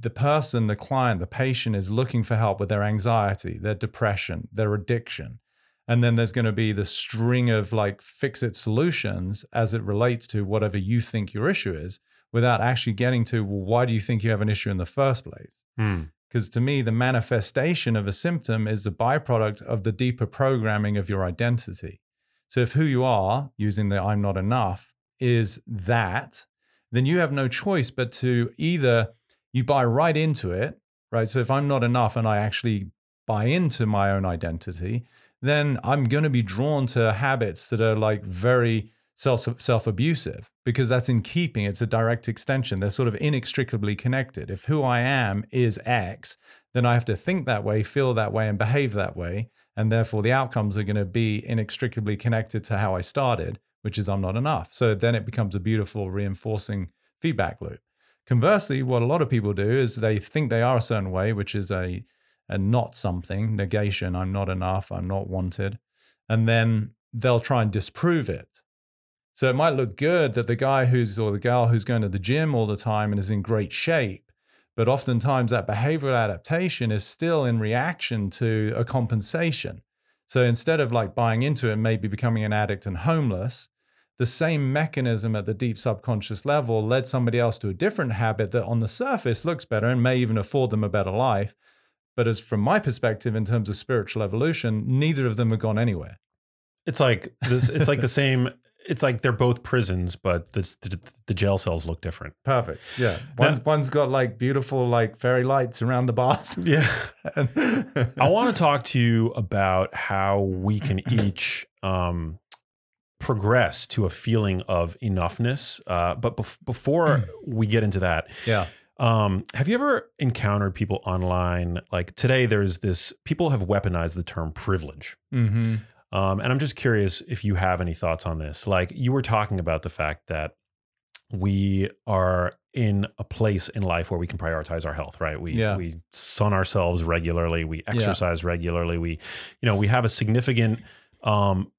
[0.00, 4.48] the person, the client, the patient is looking for help with their anxiety, their depression,
[4.52, 5.40] their addiction.
[5.86, 9.82] And then there's going to be the string of like fix it solutions as it
[9.82, 11.98] relates to whatever you think your issue is
[12.30, 14.84] without actually getting to, well, why do you think you have an issue in the
[14.84, 15.62] first place?
[15.80, 16.10] Mm.
[16.28, 20.98] Because to me, the manifestation of a symptom is a byproduct of the deeper programming
[20.98, 22.02] of your identity.
[22.48, 26.44] So if who you are, using the I'm not enough, is that,
[26.92, 29.08] then you have no choice but to either
[29.52, 30.78] you buy right into it,
[31.10, 31.28] right?
[31.28, 32.90] So if I'm not enough and I actually
[33.26, 35.06] buy into my own identity,
[35.40, 40.50] then I'm going to be drawn to habits that are like very self self abusive
[40.64, 41.64] because that's in keeping.
[41.64, 42.80] It's a direct extension.
[42.80, 44.50] They're sort of inextricably connected.
[44.50, 46.36] If who I am is X,
[46.74, 49.90] then I have to think that way, feel that way, and behave that way, and
[49.90, 54.08] therefore the outcomes are going to be inextricably connected to how I started, which is
[54.08, 54.72] I'm not enough.
[54.72, 57.80] So then it becomes a beautiful reinforcing feedback loop.
[58.28, 61.32] Conversely, what a lot of people do is they think they are a certain way,
[61.32, 62.04] which is a
[62.50, 65.78] a not something, negation, I'm not enough, I'm not wanted.
[66.28, 68.62] And then they'll try and disprove it.
[69.34, 72.08] So it might look good that the guy who's or the girl who's going to
[72.08, 74.32] the gym all the time and is in great shape,
[74.76, 79.82] but oftentimes that behavioral adaptation is still in reaction to a compensation.
[80.26, 83.68] So instead of like buying into it maybe becoming an addict and homeless,
[84.18, 88.50] the same mechanism at the deep subconscious level led somebody else to a different habit
[88.50, 91.54] that on the surface looks better and may even afford them a better life.
[92.16, 95.78] But as from my perspective, in terms of spiritual evolution, neither of them have gone
[95.78, 96.18] anywhere.
[96.84, 97.68] It's like this.
[97.68, 98.50] It's like the same.
[98.88, 102.34] It's like they're both prisons, but the, the, the jail cells look different.
[102.44, 102.80] Perfect.
[102.96, 103.18] Yeah.
[103.36, 106.58] One's one's got like beautiful like fairy lights around the bars.
[106.64, 106.90] Yeah.
[107.36, 112.38] I want to talk to you about how we can each um,
[113.18, 115.80] progress to a feeling of enoughness.
[115.86, 118.66] Uh, but bef- before we get into that, Yeah.
[118.98, 121.80] um, have you ever encountered people online?
[121.90, 125.16] Like today, there's this people have weaponized the term privilege.
[125.34, 125.76] Mm-hmm.
[126.16, 128.66] Um, and I'm just curious if you have any thoughts on this.
[128.66, 130.52] Like you were talking about the fact that
[131.32, 135.38] we are in a place in life where we can prioritize our health, right?
[135.40, 135.76] We Yeah.
[135.76, 139.10] we sun ourselves regularly, we exercise regularly, we
[139.60, 140.80] you know, we have a significant
[141.24, 141.72] um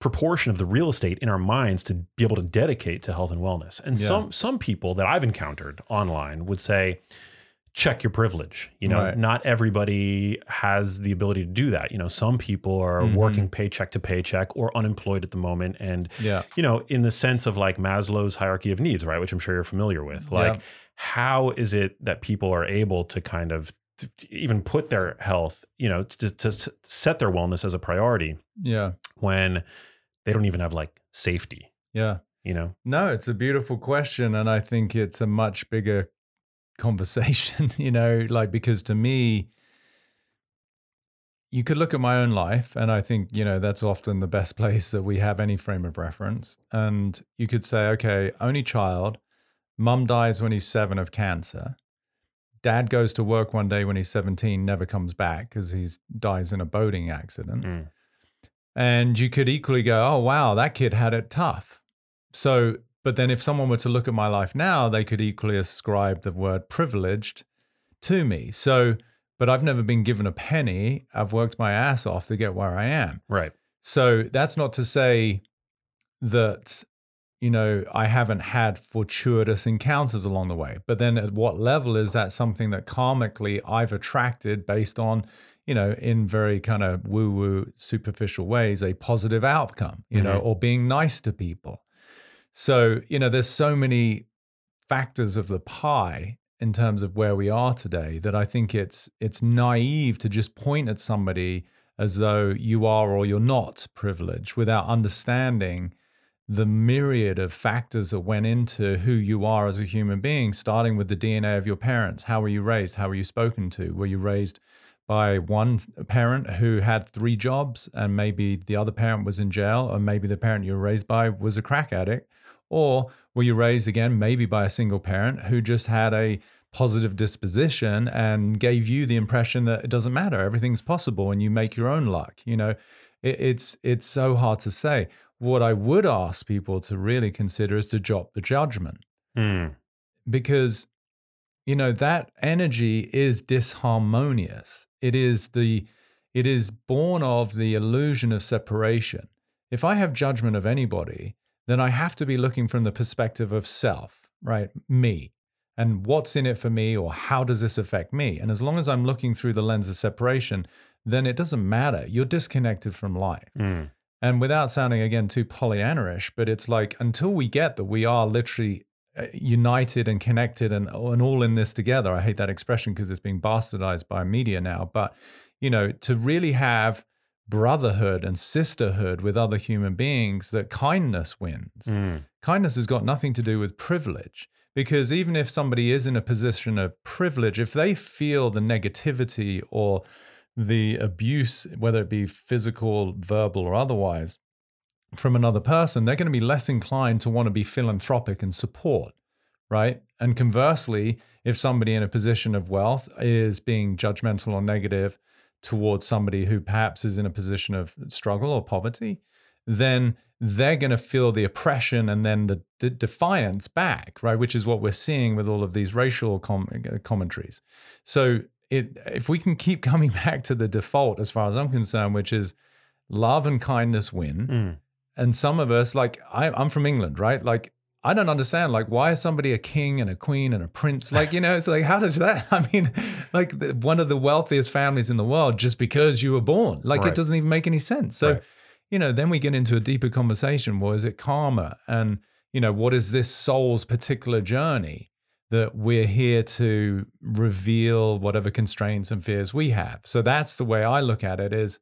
[0.00, 3.30] proportion of the real estate in our minds to be able to dedicate to health
[3.30, 3.80] and wellness.
[3.84, 4.06] And Yeah.
[4.08, 7.00] some some people that I've encountered online would say
[7.72, 8.70] check your privilege.
[8.80, 9.16] You know, Right.
[9.16, 11.92] not everybody has the ability to do that.
[11.92, 13.14] You know, some people are Mhm.
[13.14, 16.42] working paycheck to paycheck or unemployed at the moment and Yeah.
[16.56, 19.54] you know, in the sense of like Maslow's hierarchy of needs, right, which I'm sure
[19.54, 20.26] you're familiar with.
[20.32, 20.38] Yeah.
[20.38, 20.60] Like
[20.96, 23.70] how is it that people are able to kind of
[24.30, 28.92] even put their health, you know, to, to set their wellness as a priority Yeah.
[29.16, 29.62] when
[30.24, 32.18] they don't even have like safety, Yeah.
[32.44, 32.74] you know?
[32.84, 34.34] No, it's a beautiful question.
[34.34, 36.10] And I think it's a much bigger
[36.78, 39.48] conversation, you know, like because to me,
[41.52, 44.28] you could look at my own life, and I think, you know, that's often the
[44.28, 46.58] best place that we have any frame of reference.
[46.70, 49.18] And you could say, okay, only child,
[49.76, 51.74] mum dies when he's seven of cancer.
[52.62, 56.52] Dad goes to work one day when he's 17, never comes back because he dies
[56.52, 57.64] in a boating accident.
[57.64, 57.88] Mm.
[58.76, 61.82] And you could equally go, oh, wow, that kid had it tough.
[62.32, 65.56] So, but then if someone were to look at my life now, they could equally
[65.56, 67.44] ascribe the word privileged
[68.02, 68.50] to me.
[68.50, 68.96] So,
[69.38, 71.06] but I've never been given a penny.
[71.12, 73.22] I've worked my ass off to get where I am.
[73.28, 73.52] Right.
[73.80, 75.42] So that's not to say
[76.20, 76.84] that,
[77.40, 80.78] you know, I haven't had fortuitous encounters along the way.
[80.86, 85.24] But then at what level is that something that karmically I've attracted based on,
[85.66, 90.38] you know, in very kind of woo woo, superficial ways, a positive outcome, you know,
[90.40, 90.44] Mhm.
[90.44, 91.82] or being nice to people.
[92.52, 94.26] So, you know, there's so many
[94.88, 99.08] factors of the pie in terms of where we are today that I think it's
[99.20, 101.64] it's naive to just point at somebody
[101.98, 105.92] as though you are or you're not privileged without understanding
[106.48, 110.96] the myriad of factors that went into who you are as a human being, starting
[110.96, 112.24] with the DNA of your parents.
[112.24, 112.96] How were you raised?
[112.96, 113.92] How were you spoken to?
[113.94, 114.58] Were you raised
[115.10, 119.88] by one parent who had three jobs and maybe the other parent was in jail,
[119.90, 122.30] or maybe the parent you were raised by was a crack addict?
[122.68, 126.38] Or were you raised again, maybe by a single parent who just had a
[126.72, 131.50] positive disposition and gave you the impression that it doesn't matter, everything's possible, and you
[131.50, 132.34] make your own luck?
[132.44, 132.74] You know,
[133.22, 135.08] it, it's it's so hard to say.
[135.38, 138.98] What I would ask people to really consider is to drop the judgment
[139.36, 139.74] Mm.
[140.28, 140.86] because
[141.66, 144.86] you know that energy is disharmonious.
[145.00, 145.86] It is the
[146.32, 149.28] it is born of the illusion of separation.
[149.70, 153.52] If i have judgment of anybody then i have to be looking from the perspective
[153.52, 154.70] of self right?
[154.88, 155.32] Me.
[155.76, 158.38] And what's in it for me or how does this affect me?
[158.38, 160.66] And as long as i'm looking through the lens of separation
[161.06, 162.04] then it doesn't matter.
[162.08, 163.48] You're disconnected from life.
[163.58, 163.90] Mm.
[164.20, 168.26] and without sounding again too Pollyanna-ish, but it's like until we get that we are
[168.26, 168.82] literally
[169.32, 172.12] united and connected and, and all in this together.
[172.14, 174.90] I hate that expression because it's being bastardized by media now.
[174.92, 175.14] But,
[175.60, 177.04] you know, to really have
[177.48, 181.86] brotherhood and sisterhood with other human beings, that kindness wins.
[181.86, 182.24] Mm.
[182.42, 184.48] Kindness has got nothing to do with privilege.
[184.74, 189.60] Because even if somebody is in a position of privilege, if they feel the negativity
[189.70, 190.02] or
[190.56, 194.38] the abuse, whether it be physical, verbal, or otherwise,
[195.16, 198.54] from another person, they're going to be less inclined to want to be philanthropic and
[198.54, 199.12] support,
[199.68, 200.02] right?
[200.20, 205.18] And conversely, if somebody in a position of wealth is being judgmental or negative
[205.62, 209.20] towards somebody who perhaps is in a position of struggle or poverty,
[209.66, 214.38] then they're going to feel the oppression and then the defiance back, right?
[214.38, 216.68] Which is what we're seeing with all of these racial com-
[217.02, 217.60] commentaries.
[218.04, 221.68] So, it, if we can keep coming back to the default, as far as I'm
[221.68, 222.54] concerned, which is
[223.08, 224.76] love and kindness win, Mm.
[225.20, 227.44] And some of us, like I, I'm from England, right?
[227.44, 230.68] Like I don't understand, like why is somebody a king and a queen and a
[230.68, 231.12] prince?
[231.12, 232.46] Like you know, it's like how does that?
[232.50, 232.90] I mean,
[233.32, 236.80] like the, one of the wealthiest families in the world just because you were born,
[236.82, 237.08] like Right.
[237.08, 238.16] it doesn't even make any sense.
[238.16, 238.42] So, Right.
[238.90, 240.80] you know, then we get into a deeper conversation.
[240.80, 241.76] Well, is it karma?
[241.86, 242.18] And
[242.52, 245.10] you know, what is this soul's particular journey?
[245.50, 250.00] That we're here to reveal whatever constraints and fears we have.
[250.04, 251.80] So that's the way I look at it is,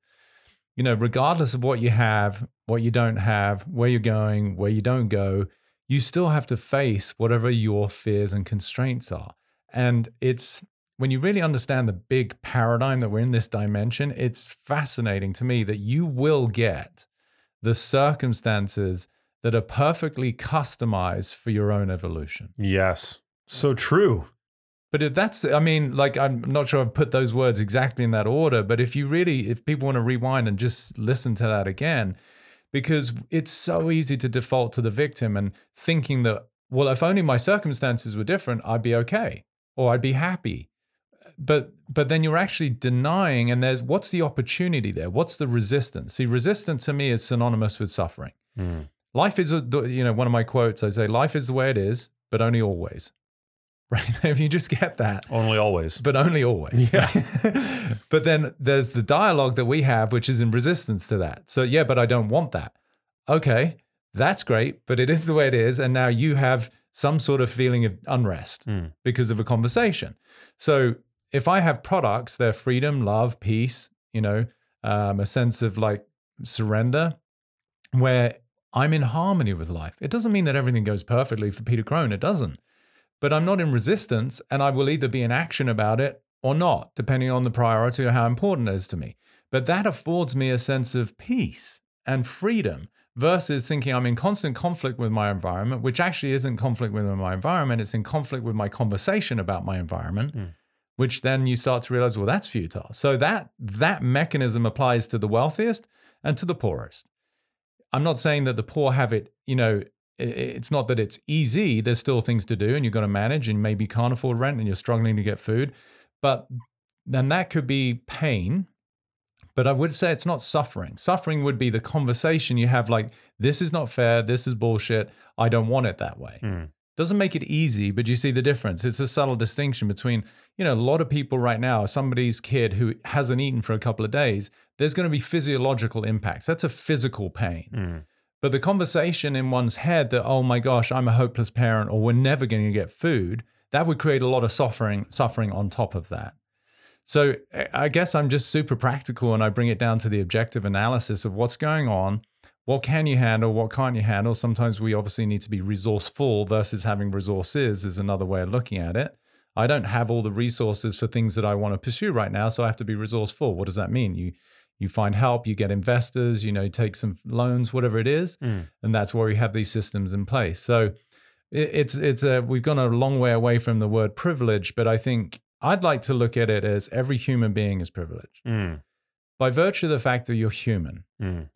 [0.78, 4.70] you know, regardless of what you have, what you don't have, where you're going, where
[4.70, 5.44] you don't go,
[5.88, 9.34] you still have to face whatever your fears and constraints are.
[9.72, 10.64] And it's
[10.96, 15.44] when you really understand the big paradigm that we're in this dimension, it's fascinating to
[15.44, 17.06] me that you will get
[17.60, 19.08] the circumstances
[19.42, 22.50] that are perfectly customized for your own evolution.
[22.56, 23.18] Yes.
[23.48, 24.26] So true.
[24.90, 28.10] But if that's, I mean, like, I'm not sure I've put those words exactly in
[28.12, 31.44] that order, but if you really, if people want to rewind and just listen to
[31.44, 32.16] that again,
[32.72, 37.22] because it's so easy to default to the victim and thinking that, well, if only
[37.22, 39.44] my circumstances were different, I'd be okay
[39.76, 40.70] or I'd be happy.
[41.38, 45.08] But but then you're actually denying, and there's what's the opportunity there?
[45.08, 46.14] What's the resistance?
[46.14, 48.32] See, resistance to me is synonymous with suffering.
[48.58, 48.88] Mm.
[49.14, 50.82] Life is, a, you know, one of my quotes.
[50.82, 53.12] I say, life is the way it is, but only always.
[53.90, 54.24] Right?
[54.24, 55.98] if you just get that, Only always.
[55.98, 56.92] but only always.
[56.92, 57.10] Yeah.
[57.42, 57.96] right?
[58.10, 61.48] but then there's the dialogue that we have, which is in resistance to that.
[61.50, 62.72] So, yeah, but I don't want that.
[63.30, 63.78] Okay,
[64.12, 65.78] that's great, but it is the way it is.
[65.78, 68.92] And now you have some sort of feeling of unrest Mm.
[69.04, 70.16] because of a conversation.
[70.58, 70.96] So,
[71.32, 74.46] if I have products, they're freedom, love, peace, you know,
[74.82, 76.04] um, a sense of like
[76.44, 77.14] surrender,
[77.92, 78.38] where
[78.72, 79.94] I'm in harmony with life.
[80.00, 82.12] It doesn't mean that everything goes perfectly for Peter Crone.
[82.12, 82.58] It doesn't
[83.20, 86.54] but I'm not in resistance and I will either be in action about it or
[86.54, 89.16] not, depending on the priority or how important it is to me.
[89.50, 94.54] But that affords me a sense of peace and freedom versus thinking I'm in constant
[94.54, 98.54] conflict with my environment, which actually isn't conflict with my environment, it's in conflict with
[98.54, 100.34] my conversation about my environment.
[100.34, 100.54] Mm.
[100.96, 102.88] Which then you start to realize, well, that's futile.
[102.92, 105.86] So that that mechanism applies to the wealthiest
[106.24, 107.06] and to the poorest.
[107.92, 109.82] I'm not saying that the poor have it, you know,
[110.18, 111.80] it's not that it's easy.
[111.80, 114.38] There's still things to do, and you've got to manage, and maybe you can't afford
[114.38, 115.72] rent, and you're struggling to get food.
[116.20, 116.48] But
[117.06, 118.66] then that could be pain.
[119.54, 120.96] But I would say it's not suffering.
[120.96, 124.22] Suffering would be the conversation you have, like, this is not fair.
[124.22, 125.10] This is bullshit.
[125.36, 126.38] I don't want it that way.
[126.42, 126.68] Mm.
[126.96, 128.84] Doesn't make it easy, but you see the difference.
[128.84, 130.24] It's a subtle distinction between,
[130.56, 133.78] you know, a lot of people right now, somebody's kid who hasn't eaten for a
[133.78, 136.46] couple of days, there's going to be physiological impacts.
[136.46, 137.70] That's a physical pain.
[137.74, 138.04] Mm.
[138.40, 142.00] But the conversation in one's head that, oh my gosh, I'm a hopeless parent or
[142.00, 145.70] we're never going to get food, that would create a lot of suffering, suffering on
[145.70, 146.34] top of that.
[147.04, 147.34] So
[147.74, 151.24] I- guess I'm just super practical and I bring it down to the objective analysis
[151.24, 152.22] of what's going on.
[152.66, 153.54] What can you handle?
[153.54, 154.34] What can't you handle?
[154.34, 158.78] Sometimes we obviously need to be resourceful versus having resources is another way of looking
[158.78, 159.16] at it.
[159.56, 162.50] I don't have all the resources for things that I want to pursue right now,
[162.50, 163.54] so I have to be resourceful.
[163.54, 164.14] What does that mean?
[164.14, 164.32] You
[164.78, 168.68] you find help, you get investors, you know, take some loans, whatever it is, Mm.
[168.82, 170.60] and that's where we have these systems in place.
[170.60, 170.92] So
[171.50, 174.86] it, it's it's a we've gone a long way away from the word privilege, but
[174.86, 178.82] I think I'd like to look at it as every human being is privileged Mm.
[179.38, 181.04] by virtue of the fact that you're human.
[181.20, 181.48] Mm.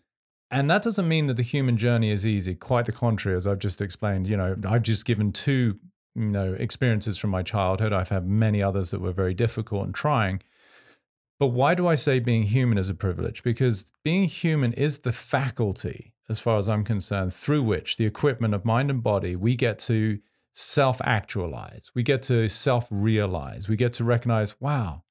[0.50, 2.54] And that doesn't mean that the human journey is easy.
[2.54, 4.26] Quite the contrary, as I've just explained.
[4.28, 5.78] You know, I've just given two,
[6.14, 7.92] you know, experiences from my childhood.
[7.94, 10.42] I've had many others that were very difficult and trying.
[11.42, 13.42] But why do I say being human is a privilege?
[13.42, 18.54] Because being human is the faculty, as far as I'm concerned, through which the equipment
[18.54, 20.20] of mind and body we get to
[20.52, 25.02] self actualize, we get to self realize, we get to recognize, wow,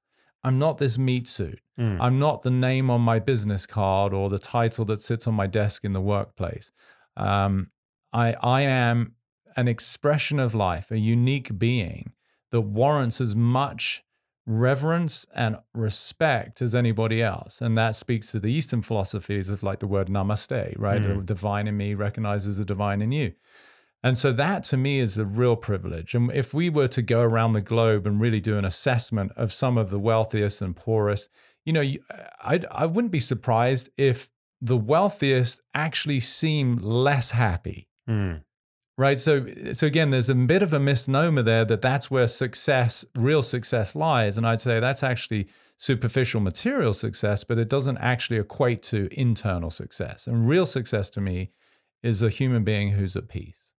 [0.42, 1.60] I'm not this meat suit.
[1.78, 1.98] Mm.
[2.00, 5.48] I'm not the name on my business card or the title that sits on my
[5.48, 6.72] desk in the workplace.
[7.18, 7.72] Um,
[8.14, 9.16] I, I am
[9.58, 12.14] an expression of life, a unique being
[12.52, 14.02] that warrants as much
[14.46, 17.62] reverence and respect as anybody else.
[17.62, 21.02] And that speaks to the Eastern philosophies of like the word namaste, right?
[21.02, 21.18] Mm.
[21.20, 23.34] The divine in me recognizes the divine in you.
[24.04, 26.16] And so that to me is a real privilege.
[26.16, 29.54] And if we were to go around the globe and really do an assessment of
[29.54, 31.30] some of the wealthiest and poorest,
[31.66, 32.04] you know, you-
[32.44, 38.42] I, I wouldn't be surprised if the wealthiest actually seem less happy Mm.
[38.98, 39.20] Right?
[39.20, 43.44] So so again there's a bit of a misnomer there that that's where success real
[43.44, 44.38] success lies.
[44.38, 49.70] And i'd say that's actually superficial material success but it doesn't actually equate to internal
[49.70, 50.28] success.
[50.28, 51.52] And real success to me
[52.04, 53.74] is a human being who's at peace.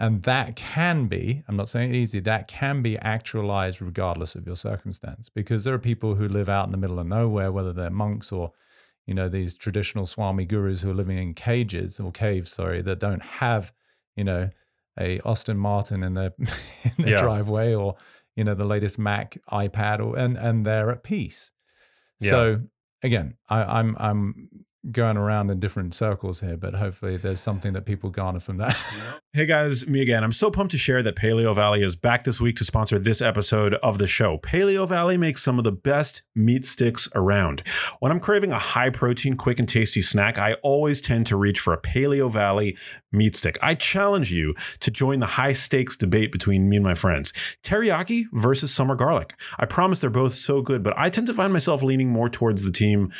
[0.00, 4.56] And that can be i'm not saying easy that can be actualized regardless of your
[4.56, 7.90] circumstance because there are people who live out in the middle of nowhere whether they're
[7.90, 8.52] monks or
[9.06, 13.00] you know these traditional swami gurus who are living in cages or caves sorry that
[13.00, 13.72] don't have
[14.18, 14.50] you know
[15.00, 17.20] a Aston Martin in their, in their Yeah.
[17.22, 17.96] driveway or
[18.36, 21.50] you know the latest mac ipad or and and they're at peace
[22.20, 22.30] Yeah.
[22.30, 22.60] so
[23.02, 24.48] again I, i'm i'm
[24.92, 28.76] going around in different circles here but hopefully there's something that people garner from that
[29.34, 30.24] Hey guys, me again.
[30.24, 33.74] I'm so pumped to share that Paleovalley is back this week to sponsor this episode
[33.82, 34.38] of the show.
[34.38, 37.62] Paleovalley makes some of the best meat sticks around.
[38.00, 41.60] When I'm craving a high protein, quick, and tasty snack, I always tend to reach
[41.60, 42.78] for a Paleovalley
[43.12, 43.58] meat stick.
[43.60, 47.32] I challenge you to join the high stakes debate between me and my friends
[47.62, 49.34] teriyaki versus summer garlic.
[49.58, 52.64] I promise they're both so good, but I tend to find myself leaning more towards
[52.64, 53.12] the team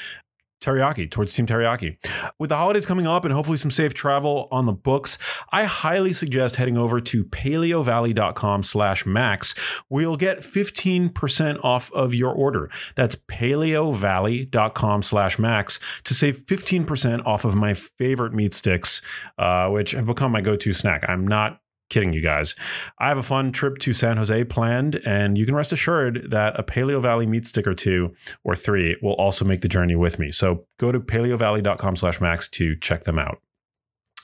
[0.61, 1.97] teriyaki towards team teriyaki.
[2.39, 5.19] With the holidays coming up and hopefully some safe travel on the books
[5.53, 9.55] i highly suggest heading over to paleovalley.com slash max.
[9.89, 12.71] Where you'll get 15% off of your order.
[12.95, 19.03] That's paleovalley.com slash max to save 15% off of my favorite meat sticks
[19.39, 21.05] uh, which have become my go-to snack.
[21.09, 22.55] I'm not kidding you guys.
[22.99, 26.59] I have a fun trip to San Jose planned, and you can rest assured that
[26.59, 28.15] a Paleovalley meat stick or two
[28.45, 30.31] or three will also make the journey with me.
[30.31, 33.39] So go to paleovalley.com slash max to check them out.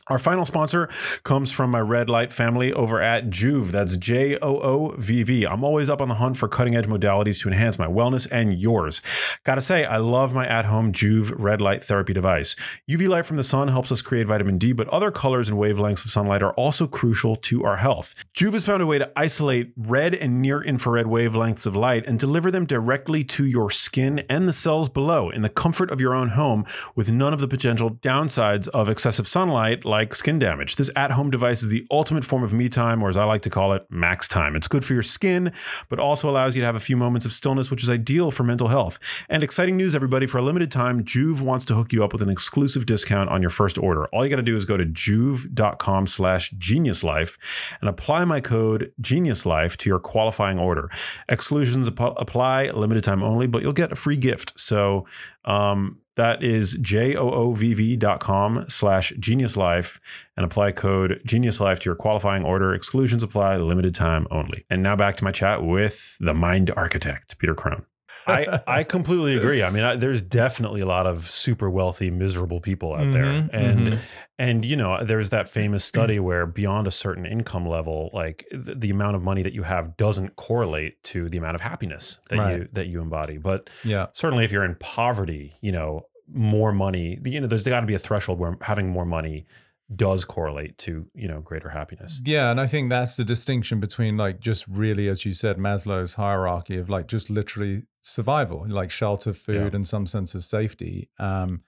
[0.09, 0.91] Our final sponsor
[1.23, 3.71] comes from my red light family over at Joovv.
[3.71, 5.47] That's J O O V V.
[5.47, 8.53] I'm always up on the hunt for cutting edge modalities to enhance my wellness and
[8.53, 9.01] yours.
[9.45, 12.55] Gotta say, I love my at home Joovv red light therapy device.
[12.87, 16.05] UV light from the sun helps us create vitamin D, but other colors and wavelengths
[16.05, 18.15] of sunlight are also crucial to our health.
[18.35, 22.19] Joovv has found a way to isolate red and near infrared wavelengths of light and
[22.19, 26.13] deliver them directly to your skin and the cells below in the comfort of your
[26.13, 30.75] own home with none of the potential downsides of excessive sunlight like skin damage.
[30.75, 33.43] This at home device is the ultimate form of me time, or as I like
[33.43, 34.57] to call it, max time.
[34.57, 35.53] It's good for your skin,
[35.89, 38.43] but also allows you to have a few moments of stillness, which is ideal for
[38.43, 38.99] mental health.
[39.29, 42.23] And exciting news, everybody, for a limited time, Joovv wants to hook you up with
[42.23, 44.07] an exclusive discount on your first order.
[44.07, 47.39] All you got to do is go to joovv.com slash geniuslife
[47.81, 50.91] and apply my code geniuslife to your qualifying order.
[51.29, 54.59] Exclusions ap- apply, limited time only, but you'll get a free gift.
[54.59, 55.07] So,
[55.45, 60.01] um, that is J-O-O-V-V dot com slash genius life
[60.37, 62.75] and apply code genius life to your qualifying order.
[62.75, 64.65] Exclusions apply, limited time only.
[64.71, 67.85] And now back to my chat with the mind architect, Peter Crone.
[68.27, 69.63] I, I completely agree.
[69.63, 73.51] I mean, I, there's definitely a lot of super wealthy, miserable people out there, Mhm,
[73.53, 73.99] and mhm.
[74.39, 78.75] and you know, there's that famous study where beyond a certain income level, like the,
[78.75, 82.39] the amount of money that you have doesn't correlate to the amount of happiness that
[82.39, 82.59] Right.
[82.61, 83.39] you that you embody.
[83.39, 84.07] But Yeah.
[84.13, 87.95] certainly, if you're in poverty, you know, more money, you know, there's got to be
[87.95, 89.47] a threshold where having more money
[89.95, 92.19] does correlate to you know greater happiness.
[92.25, 96.15] Yeah, and I think that's the distinction between like just really, as you said, Maslow's
[96.15, 99.77] hierarchy of like just literally survival, like shelter, food, Yeah.
[99.77, 101.09] and some sense of safety.
[101.19, 101.63] Um,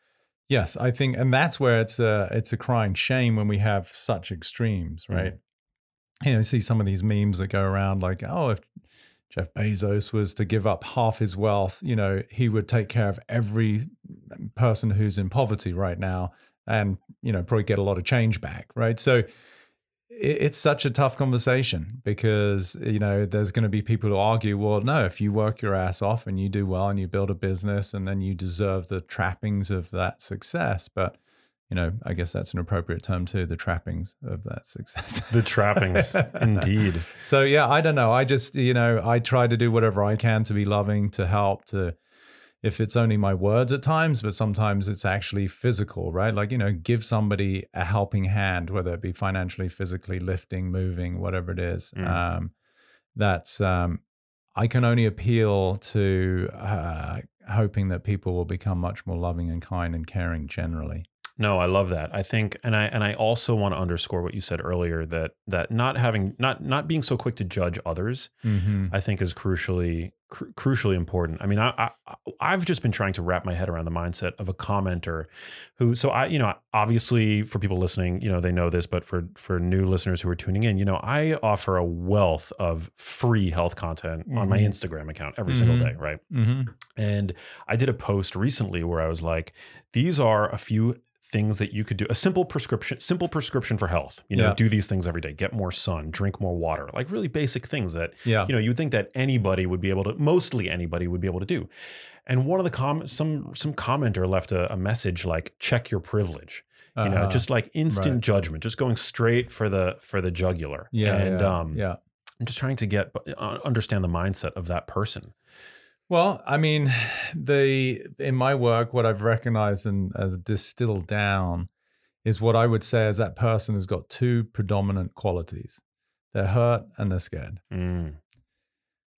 [0.49, 3.89] yes, I think, and that's where it's a it's a crying shame when we have
[3.89, 5.35] such extremes, right?
[6.25, 8.61] You know, you see some of these memes that go around like, oh, if
[9.31, 13.09] Jeff Bezos was to give up half his wealth, you know, he would take care
[13.09, 13.87] of every
[14.55, 16.33] person who's in poverty right now
[16.67, 18.99] and, you know, probably get a lot of change back, right?
[18.99, 19.23] So
[20.19, 24.57] it's such a tough conversation because, you know, there's going to be people who argue,
[24.57, 27.31] well, no, if you work your ass off and you do well and you build
[27.31, 30.89] a business and then you deserve the trappings of that success.
[30.89, 31.19] But,
[31.71, 35.21] you know, I guess that's an appropriate term too, the trappings of that success.
[35.33, 37.01] The trappings, indeed.
[37.25, 38.13] So yeah, I don't know.
[38.13, 41.27] I just you know I try to do whatever I can to be loving, to
[41.27, 41.95] help, to
[42.63, 46.35] if it's only my words at times, but sometimes it's actually physical, right?
[46.35, 51.21] Like you know, give somebody a helping hand, whether it be financially, physically, lifting, moving,
[51.21, 51.93] whatever it is.
[51.97, 52.09] Mm.
[52.09, 52.51] Um,
[53.15, 54.01] that's um,
[54.55, 59.61] I can only appeal to uh, hoping that people will become much more loving and
[59.61, 61.05] kind and caring generally.
[61.39, 62.15] No, I love that.
[62.15, 65.33] I think, and I and I also want to underscore what you said earlier that
[65.47, 68.87] that not having not not being so quick to judge others, Mm-hmm.
[68.93, 71.43] I think is crucially cru- crucially important.
[71.43, 74.33] I mean, I, I I've just been trying to wrap my head around the mindset
[74.39, 75.27] of a commenter
[75.75, 75.95] who.
[75.95, 79.29] So I, you know, obviously for people listening, you know, they know this, but for
[79.37, 83.51] for new listeners who are tuning in, you know, I offer a wealth of free
[83.51, 84.69] health content on my Mhm.
[84.69, 85.81] Instagram account every single Mhm.
[85.81, 86.19] day, right?
[86.33, 86.63] Mm-hmm.
[86.97, 87.35] And
[87.69, 89.53] I did a post recently where I was like,
[89.93, 90.97] these are a few
[91.33, 94.55] things that you could do a simple prescription simple prescription for health you know Yeah.
[94.55, 97.93] do these things every day get more sun drink more water like really basic things
[97.95, 98.47] that Yeah.
[98.49, 101.41] you know you'd think that anybody would be able to mostly anybody would be able
[101.41, 101.69] to do
[102.29, 106.01] and one of the com some some commenter left a, a message like check your
[106.01, 106.65] privilege
[106.97, 107.29] you know Uh-huh.
[107.29, 108.21] just like instant right.
[108.23, 111.17] judgment just going straight for the for the jugular yeah.
[111.17, 111.97] and yeah, um yeah.
[112.39, 115.33] i'm just trying to get uh, understand the mindset of that person
[116.09, 116.93] Well, I mean,
[117.35, 121.69] the in my work, what I've recognized and as distilled down
[122.25, 125.81] is what I would say is that person has got two predominant qualities.
[126.35, 127.61] They're hurt and they're scared.
[127.73, 128.17] Mm,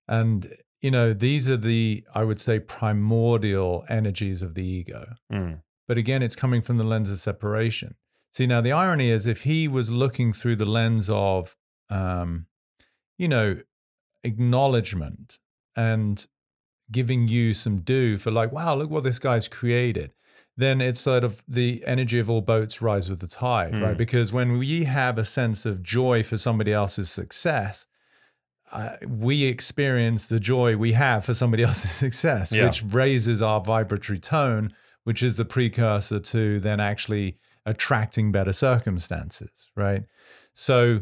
[0.07, 5.13] And you know, these are the I would say primordial energies of the ego.
[5.31, 7.95] mm, But again, it's coming from the lens of separation.
[8.33, 11.55] See, now the irony is if he was looking through the lens of
[11.89, 12.45] um,
[13.17, 13.57] you know,
[14.23, 15.39] acknowledgement
[15.75, 16.25] and
[16.91, 20.11] giving you some due for like, wow, look what this guy's created,
[20.57, 23.81] then it's sort of the energy of all boats rise with the tide, Mm.
[23.83, 23.97] right?
[23.97, 27.85] Because when we have a sense of joy for somebody else's success,
[28.71, 32.65] uh, we experience the joy we have for somebody else's success, Yeah.
[32.65, 34.73] which raises our vibratory tone,
[35.03, 40.03] which is the precursor to then actually attracting better circumstances, right?
[40.53, 41.01] So,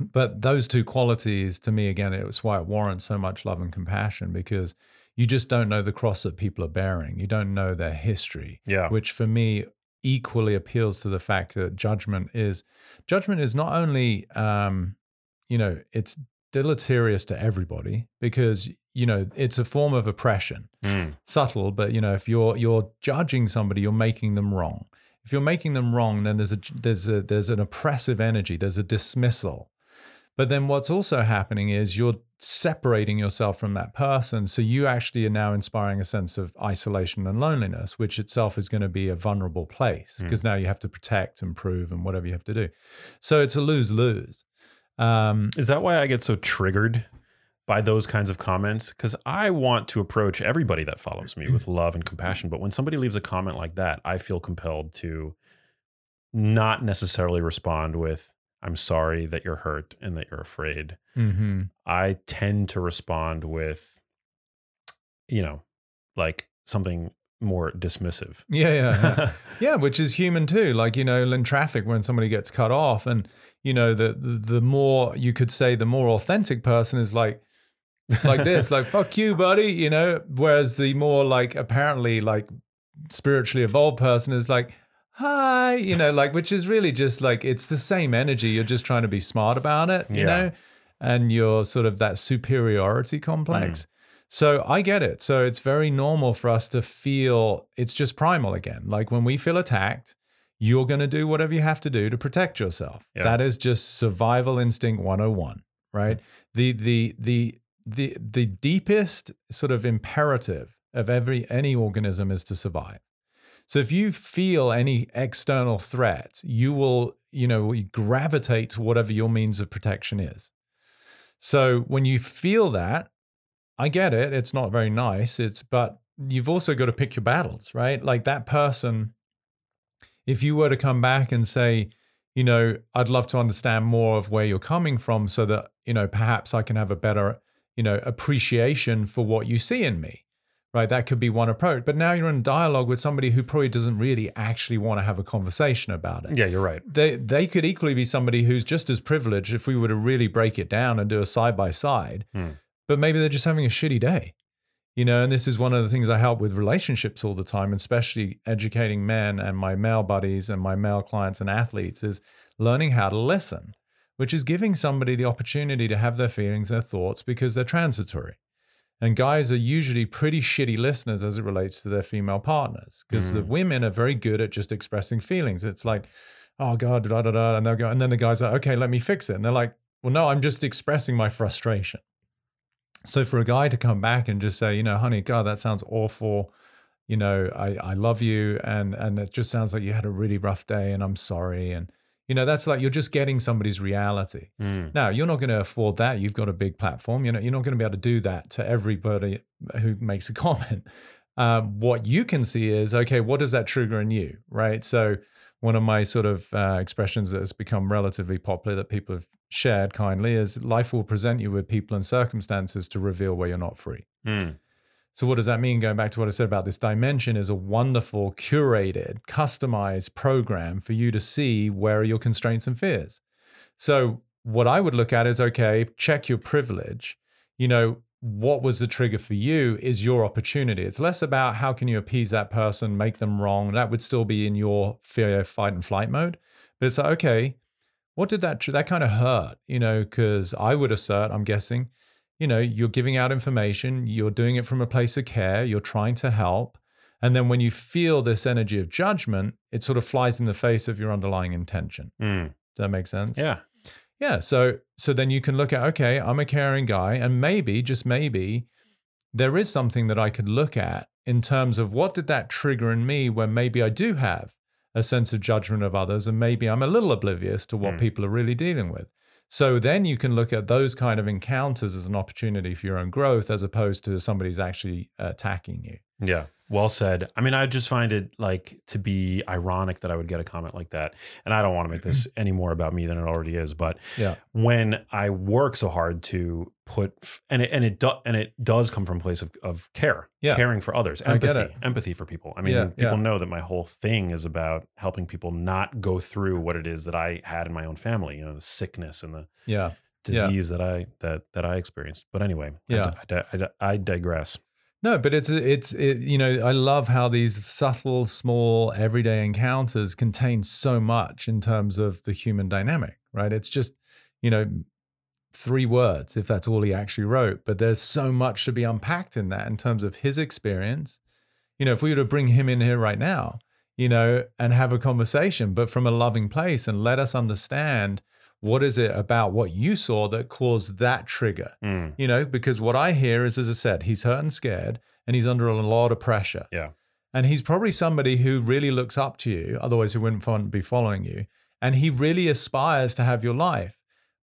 [0.00, 3.60] but those two qualities to me, again, it was why it warrants so much love
[3.60, 4.74] and compassion because
[5.18, 7.18] you just don't know the cross that people are bearing.
[7.18, 8.88] You don't know their history, Yeah.
[8.88, 9.64] which for me
[10.04, 12.62] equally appeals to the fact that judgment is
[13.08, 14.94] judgment is not only um,
[15.48, 16.16] you know it's
[16.52, 21.14] deleterious to everybody because you know it's a form of oppression Mm.
[21.26, 24.86] subtle but you know if you're you're judging somebody you're making them wrong
[25.24, 28.78] if you're making them wrong then there's a there's a there's an oppressive energy there's
[28.78, 29.70] a dismissal
[30.38, 35.26] but then what's also happening is you're separating yourself from that person so you actually
[35.26, 39.08] are now inspiring a sense of isolation and loneliness which itself is going to be
[39.08, 40.24] a vulnerable place Hmm.
[40.24, 42.68] because now you have to protect and prove and whatever you have to do
[43.20, 44.44] so it's a lose-lose
[44.98, 47.04] um, Is that why I get so triggered
[47.66, 48.88] by those kinds of comments?
[48.90, 52.50] Because I want to approach everybody that follows me with love and compassion.
[52.50, 55.36] But when somebody leaves a comment like that, I feel compelled to
[56.32, 58.32] not necessarily respond with,
[58.62, 60.96] I'm sorry that you're hurt and that you're afraid.
[61.16, 61.70] mhm.
[61.86, 64.00] I tend to respond with,
[65.28, 65.62] you know,
[66.16, 68.42] like something more dismissive.
[68.48, 69.32] yeah yeah, yeah.
[69.60, 70.74] Yeah, which is human too.
[70.74, 73.28] Like you know, in traffic when somebody gets cut off, and
[73.62, 77.40] you know, the the, the more you could say, the more authentic person is like
[78.24, 80.20] like this, like "fuck you, buddy," you know.
[80.28, 82.48] Whereas the more like apparently like
[83.10, 84.72] spiritually evolved person is like
[85.18, 88.50] hi, you know, like which is really just like it's the same energy.
[88.50, 90.24] You're just trying to be smart about it, you Yeah.
[90.26, 90.50] know,
[91.00, 93.82] and you're sort of that superiority complex.
[93.82, 93.86] Mm.
[94.30, 95.22] So I get it.
[95.22, 98.82] So it's very normal for us to feel it's just primal again.
[98.86, 100.14] Like when we feel attacked,
[100.60, 103.04] you're going to do whatever you have to do to protect yourself.
[103.14, 103.22] Yeah.
[103.24, 105.62] That is just survival instinct 101,
[105.92, 106.18] right?
[106.18, 106.22] Mm.
[106.54, 107.54] The the the
[107.86, 112.98] the the deepest sort of imperative of every any organism is to survive.
[113.68, 119.28] So if you feel any external threat, you will, you know, gravitate to whatever your
[119.28, 120.50] means of protection is.
[121.38, 123.10] So when you feel that,
[123.78, 124.32] I get it.
[124.32, 125.38] It's not very nice.
[125.38, 128.02] It's but you've also got to pick your battles, right?
[128.02, 129.14] Like that person,
[130.26, 131.90] if you were to come back and say,
[132.34, 135.94] you know, I'd love to understand more of where you're coming from so that, you
[135.94, 137.38] know, perhaps I can have a better,
[137.76, 140.24] you know, appreciation for what you see in me.
[140.78, 140.88] Right.
[140.88, 141.84] That could be one approach.
[141.84, 145.18] But now you're in dialogue with somebody who probably doesn't really actually want to have
[145.18, 146.82] a conversation about it Yeah, you're right.
[146.86, 150.26] they they could equally be somebody who's just as privileged if we were to really
[150.28, 152.50] break it down and do a side by side Hmm.
[152.88, 154.34] but maybe they're just having a shitty day
[154.96, 157.44] you know and this is one of the things i help with relationships all the
[157.56, 162.20] time especially educating men and my male buddies and my male clients and athletes is
[162.58, 163.74] learning how to listen
[164.16, 168.34] which is giving somebody the opportunity to have their feelings their thoughts because they're transitory
[169.00, 173.32] and guys are usually pretty shitty listeners as it relates to their female partners because
[173.32, 173.46] the Mhm.
[173.46, 175.64] women are very good at just expressing feelings.
[175.64, 176.06] It's like,
[176.58, 177.56] oh God, da da da.
[177.56, 179.36] And they'll go, and then the guy's like, okay, let me fix it.
[179.36, 182.00] And they're like, well, no, I'm just expressing my frustration.
[183.06, 185.58] So for a guy to come back and just say, you know, honey, God, that
[185.60, 186.52] sounds awful.
[187.06, 188.58] You know, I, I love you.
[188.64, 191.70] And and it just sounds like you had a really rough day and I'm sorry.
[191.72, 191.90] And
[192.28, 194.48] you know, that's like you're just getting somebody's reality.
[194.60, 194.94] Mm.
[194.94, 196.20] Now, you're not going to afford that.
[196.20, 197.24] You've got a big platform.
[197.24, 199.40] You know, you're not going to be able to do that to everybody
[199.80, 200.86] who makes a comment.
[201.38, 204.84] Um, what you can see is, okay, what does that trigger in you, right?
[204.84, 205.16] So,
[205.60, 209.26] one of my sort of uh, expressions that has become relatively popular that people have
[209.48, 213.58] shared kindly is life will present you with people and circumstances to reveal where you're
[213.58, 214.04] not free.
[214.26, 214.56] Mm.
[215.18, 215.80] So, what does that mean?
[215.80, 220.80] Going back to what I said about this dimension, is a wonderful, curated, customized program
[220.80, 223.20] for you to see where are your constraints and fears.
[223.78, 227.18] So, what I would look at is okay, check your privilege.
[227.56, 230.84] You know, what was the trigger for you is your opportunity.
[230.84, 233.72] It's less about how can you appease that person, make them wrong.
[233.72, 236.38] That would still be in your fear, fight, and flight mode.
[236.78, 237.56] But it's like, okay,
[238.14, 239.56] what did that, that kind of hurt?
[239.66, 241.88] You know, because I would assert, I'm guessing,
[242.38, 245.80] you know, you're giving out information, you're doing it from a place of care, you're
[245.80, 246.78] trying to help.
[247.20, 250.54] And then when you feel this energy of judgment, it sort of flies in the
[250.54, 252.12] face of your underlying intention.
[252.22, 252.46] Mm.
[252.46, 253.36] Does that make sense?
[253.36, 253.58] Yeah.
[254.20, 254.38] Yeah.
[254.38, 258.06] So so then you can look at, okay, I'm a caring guy, and maybe, just
[258.06, 258.66] maybe,
[259.34, 262.90] there is something that I could look at in terms of what did that trigger
[262.92, 264.54] in me where maybe I do have
[264.94, 268.00] a sense of judgment of others, and maybe I'm a little oblivious to what Hmm.
[268.00, 269.08] people are really dealing with.
[269.48, 272.98] So then you can look at those kind of encounters as an opportunity for your
[272.98, 275.98] own growth as opposed to somebody's actually uh, attacking you.
[276.20, 276.44] Yeah.
[276.70, 277.30] Well said.
[277.34, 280.44] I mean, I just find it like to be ironic that I would get a
[280.44, 281.14] comment like that.
[281.46, 283.72] And I don't want to make this any more about me than it already is,
[283.72, 284.34] but Yeah.
[284.52, 287.14] when I work so hard to put
[287.48, 290.28] and it and it do, and it does come from a place of, of care,
[290.42, 290.56] Yeah.
[290.56, 292.52] caring for others, I empathy, empathy for people.
[292.54, 296.20] I mean, Yeah, people know that my whole thing is about helping people not go
[296.20, 299.22] through what it is that I had in my own family, you know, the sickness
[299.22, 299.92] and the Yeah.
[300.24, 302.26] Disease that I that that I experienced.
[302.30, 303.14] But anyway, I Yeah.
[303.26, 304.58] di- I, di- I digress.
[305.02, 310.14] No, but it's it's it, you know I love how these subtle, small, everyday encounters
[310.14, 313.52] contain so much in terms of the human dynamic, right?
[313.52, 313.92] It's just
[314.42, 314.66] you know
[315.52, 319.36] three words if that's all he actually wrote, but there's so much to be unpacked
[319.36, 321.20] in that in terms of his experience.
[321.78, 323.60] You know, if we were to bring him in here right now,
[323.96, 328.20] you know, and have a conversation, but from a loving place and let us understand
[328.60, 332.80] what is it about what you saw that caused that trigger Mm, you know, because
[332.80, 335.80] what I hear is, as I said, he's hurt and scared and he's under a
[335.80, 336.66] lot of pressure.
[336.72, 336.90] Yeah.
[337.34, 341.24] And he's probably somebody who really looks up to you, otherwise, he wouldn't be following
[341.24, 341.46] you.
[341.80, 343.96] And he really aspires to have your life.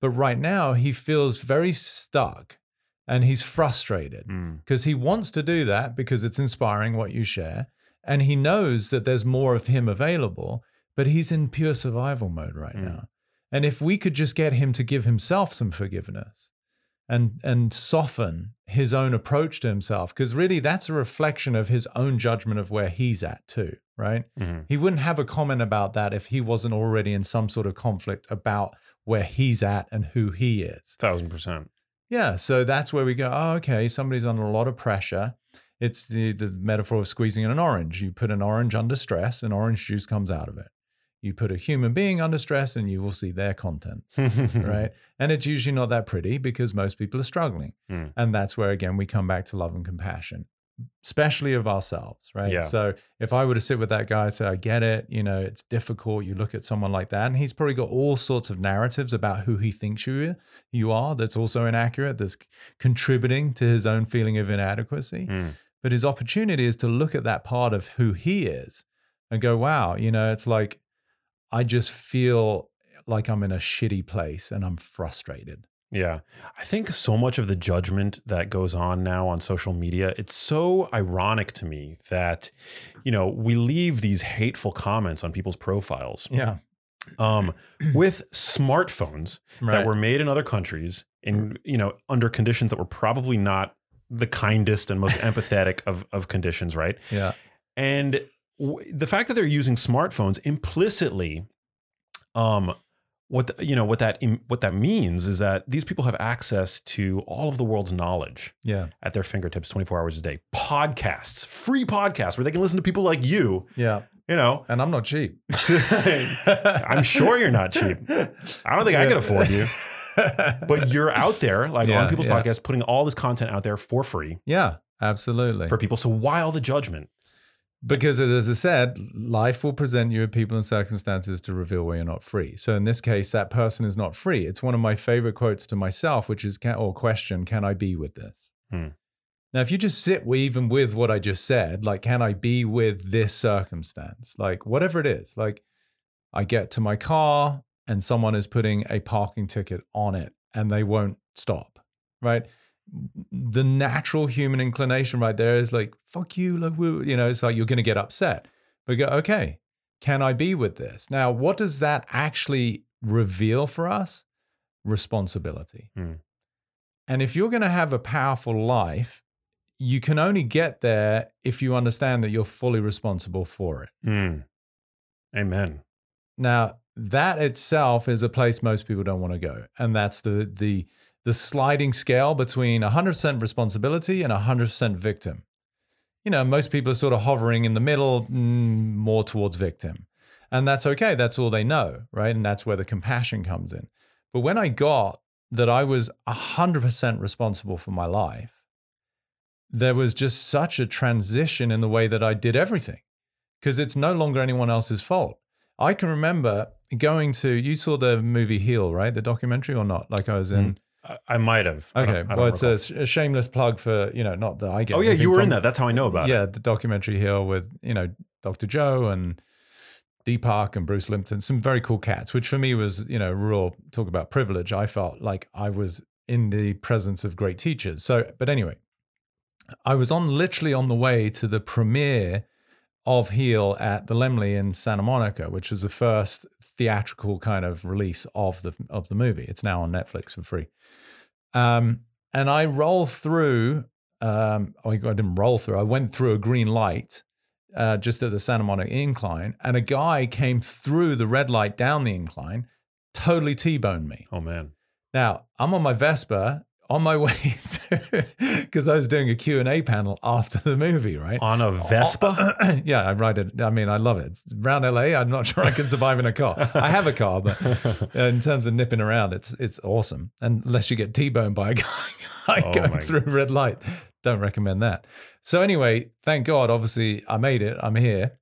[0.00, 2.58] But right now, he feels very stuck
[3.08, 7.24] and he's frustrated mm, because he wants to do that because it's inspiring what you
[7.24, 7.68] share.
[8.04, 10.64] And he knows that there's more of him available,
[10.96, 12.84] but he's in pure survival mode right Mm.
[12.84, 13.04] now.
[13.52, 16.50] And if we could just get him to give himself some forgiveness
[17.08, 21.86] and and soften his own approach to himself, because really that's a reflection of his
[21.94, 24.24] own judgment of where he's at too, right?
[24.40, 24.64] mhm.
[24.68, 27.74] He wouldn't have a comment about that if he wasn't already in some sort of
[27.74, 28.74] conflict about
[29.04, 30.96] where he's at and who he is.
[30.98, 31.70] thousand percent.
[32.08, 33.30] Yeah, so that's where we go.
[33.32, 35.34] Oh, okay, somebody's under a lot of pressure.
[35.80, 38.00] It's the the metaphor of squeezing an orange.
[38.00, 40.68] You put an orange under stress, and orange juice comes out of it.
[41.22, 44.18] You put a human being under stress, and you will see their contents,
[44.54, 44.90] right?
[45.20, 48.12] And it's usually not that pretty because most people are struggling, Mm.
[48.16, 50.46] and that's where again we come back to love and compassion,
[51.04, 52.52] especially of ourselves, right?
[52.52, 52.62] Yeah.
[52.62, 55.22] So if I were to sit with that guy and say, "I get it," you
[55.22, 56.24] know, it's difficult.
[56.24, 59.44] You look at someone like that, and he's probably got all sorts of narratives about
[59.44, 60.34] who he thinks you
[60.72, 62.36] you are that's also inaccurate that's
[62.78, 65.50] contributing to his own feeling of inadequacy Mm.
[65.82, 68.84] but his opportunity is to look at that part of who he is
[69.30, 70.80] and go wow you know it's like
[71.52, 72.70] i just feel
[73.06, 75.66] like i'm in a shitty place and i'm frustrated.
[75.92, 76.20] Yeah.
[76.58, 80.34] I think so much of the judgment that goes on now on social media, it's
[80.34, 82.50] so ironic to me that,
[83.04, 86.26] you know, we leave these hateful comments on people's profiles.
[86.30, 86.56] Yeah.
[87.18, 87.52] Um,
[87.94, 92.86] with smartphones that were made in other countries in, you know, under conditions that were
[92.86, 93.76] probably not
[94.08, 96.96] the kindest and most empathetic of, of conditions, right?
[97.10, 97.34] yeah.
[97.76, 98.20] And
[98.62, 101.44] w- the fact that they're using smartphones implicitly,
[102.34, 102.74] um,
[103.28, 106.80] what the, you know what that what that means is that these people have access
[106.80, 110.38] to all of the world's knowledge yeah at their fingertips, twenty four hours a day.
[110.54, 113.66] Podcasts, free podcasts, where they can listen to people like you.
[113.74, 115.38] yeah You know, and i'm not cheap
[116.46, 117.98] I'm sure you're not cheap.
[118.10, 119.66] I don't think I could afford you,
[120.16, 122.42] but you're out there, like Yeah, on people's yeah.
[122.42, 125.96] podcasts, putting all this content out there for free yeah absolutely for people.
[125.96, 127.08] So why all the judgment?
[127.84, 131.96] Because as I said, life will present you with people and circumstances to reveal where
[131.96, 132.56] you're not free.
[132.56, 134.46] So in this case, that person is not free.
[134.46, 137.74] It's one of my favorite quotes to myself, which is, can, or question, can I
[137.74, 138.52] be with this?
[138.70, 138.88] Hmm.
[139.52, 142.32] Now, if you just sit with, even with what I just said, like, can I
[142.32, 144.34] be with this circumstance?
[144.38, 145.62] Like, whatever it is, like,
[146.32, 150.70] I get to my car and someone is putting a parking ticket on it and
[150.70, 151.80] they won't stop,
[152.22, 152.46] right?
[153.30, 157.42] The natural human inclination right there is like, fuck you, like, woo, you know, it's
[157.42, 158.48] like you're going to get upset.
[158.86, 159.58] But go, okay,
[160.00, 161.10] can I be with this?
[161.10, 164.24] Now, what does that actually reveal for us?
[164.84, 165.90] Responsibility.
[165.96, 166.14] Hmm.
[167.08, 169.22] And if you're going to have a powerful life,
[169.78, 173.90] you can only get there if you understand that you're fully responsible for it.
[174.06, 174.44] Mm.
[175.36, 175.82] Amen.
[176.38, 180.50] Now, that itself is a place most people don't want to go, and that's the
[180.52, 180.86] the
[181.24, 185.44] the sliding scale between 100% responsibility and 100% victim.
[186.24, 190.06] You know, most people are sort of hovering in the middle, mm, more towards victim.
[190.50, 191.14] And that's okay.
[191.14, 192.34] That's all they know, right?
[192.34, 193.88] And that's where the compassion comes in.
[194.32, 195.20] But when I got
[195.50, 198.52] that I was 100% responsible for my life,
[199.70, 203.00] there was just such a transition in the way that I did everything
[203.60, 205.38] because it's no longer anyone else's fault.
[205.78, 209.12] I can remember going to, you saw the movie Heal, right?
[209.12, 210.10] The documentary or not?
[210.10, 210.76] Like I was in.
[210.78, 210.81] I,
[211.26, 211.90] I might have.
[211.96, 212.06] Okay.
[212.06, 214.70] don't- I don't well, it's a, sh- a shameless plug for, you know, not that
[214.70, 214.96] I get.
[214.96, 215.62] Oh yeah, you were in that.
[215.62, 216.38] That's how I know about yeah, it.
[216.38, 218.08] Yeah, the documentary here with, you know,
[218.42, 218.66] Dr.
[218.66, 219.40] Joe and
[220.24, 223.74] Deepak and Bruce Lipton, some very cool cats, which for me was, you know, real
[223.90, 224.72] talk about privilege.
[224.72, 228.04] I felt like I was in the presence of great teachers.
[228.04, 228.76] So, but anyway,
[229.84, 232.44] I was on literally on the way to the premiere
[233.04, 236.46] of Heal at the Laemmle in Santa Monica, which was the first
[236.78, 239.44] theatrical kind of release of the of the movie.
[239.48, 240.66] It's now on Netflix for free.
[241.54, 242.00] Um,
[242.32, 243.84] and I roll through.
[244.20, 245.78] Um, I didn't roll through.
[245.78, 247.24] I went through a green light
[247.76, 251.76] uh, just at the Santa Monica incline, and a guy came through the red light
[251.76, 252.68] down the incline,
[253.14, 254.26] totally t-boned me.
[254.30, 254.72] Oh man.
[255.12, 257.32] Now I'm on my Vespa on my way
[257.70, 261.40] to because I was doing a Q and A panel after the movie, right?
[261.40, 262.82] On a Vespa?
[262.84, 263.60] yeah, I ride it.
[263.60, 264.38] I mean, I love it.
[264.62, 266.70] Around LA, I'm not sure I can survive in a car.
[266.74, 267.58] I have a car, but
[268.14, 270.32] in terms of nipping around, it's it's awesome.
[270.42, 272.08] Unless you get T-boned by a guy,
[272.48, 273.78] Oh going through red light,
[274.22, 275.06] don't recommend that.
[275.40, 276.68] So anyway, thank God.
[276.70, 277.78] Obviously, I made it.
[277.82, 278.38] I'm here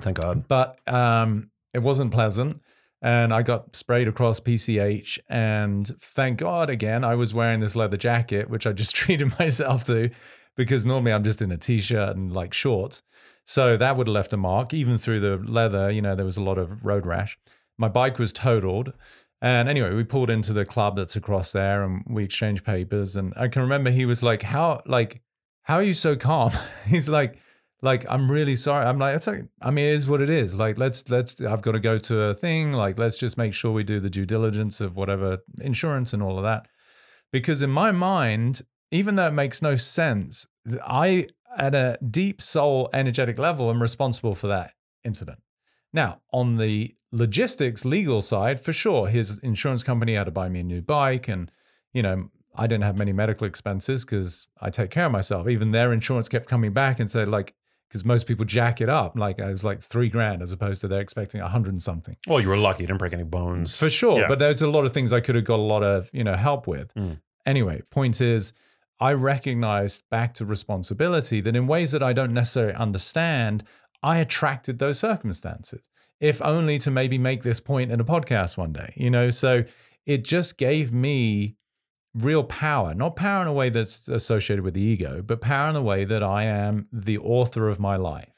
[0.00, 0.48] Thank God.
[0.48, 2.62] but um, it wasn't pleasant.
[3.02, 5.18] And I got sprayed across PCH.
[5.28, 9.84] And thank God, again, I was wearing this leather jacket, which I just treated myself
[9.84, 10.10] to
[10.56, 13.02] because normally I'm just in a t shirt and like shorts.
[13.44, 15.90] So that would have left a mark, even through the leather.
[15.90, 17.36] You know, there was a lot of road rash.
[17.76, 18.92] My bike was totaled.
[19.40, 23.16] And anyway, we pulled into the club that's across there and we exchanged papers.
[23.16, 25.20] And I can remember he was like, How, like,
[25.64, 26.52] how are you so calm?
[26.86, 27.38] He's like,
[27.82, 28.86] like i'm really sorry.
[28.86, 30.54] I'm like it's like i mean it is what it is.
[30.54, 32.72] Like let's let's i've got to go to a thing.
[32.72, 36.38] Like let's just make sure we do the due diligence of whatever insurance and all
[36.38, 36.66] of that.
[37.32, 40.46] Because in my mind even though it makes no sense
[40.86, 41.26] i
[41.58, 44.72] at a deep soul energetic level am responsible for that
[45.04, 45.38] incident.
[45.92, 50.60] Now on the logistics legal side for sure his insurance company had to buy me
[50.60, 51.50] a new bike and
[51.92, 55.48] you know I didn't have many medical expenses because I take care of myself.
[55.48, 57.54] Even their insurance kept coming back and said like,
[57.92, 60.88] because most people jack it up, like I was like three grand as opposed to
[60.88, 62.84] they're expecting a hundred and something Well, you were lucky.
[62.84, 63.76] You didn't break any bones.
[63.76, 64.20] for sure.
[64.20, 64.28] Yeah.
[64.28, 66.34] But there's a lot of things I could have got a lot of you know
[66.34, 66.94] help with.
[66.94, 67.20] Mm.
[67.44, 68.54] Anyway, point is,
[68.98, 73.64] I recognized back to responsibility that in ways that I don't necessarily understand,
[74.02, 75.90] I attracted those circumstances.
[76.18, 79.28] If only to maybe make this point in a podcast one day, you know.
[79.28, 79.64] So
[80.06, 81.56] it just gave me
[82.14, 85.76] real power, not power in a way that's associated with the ego, but power in
[85.76, 88.28] a way that I am the author of my life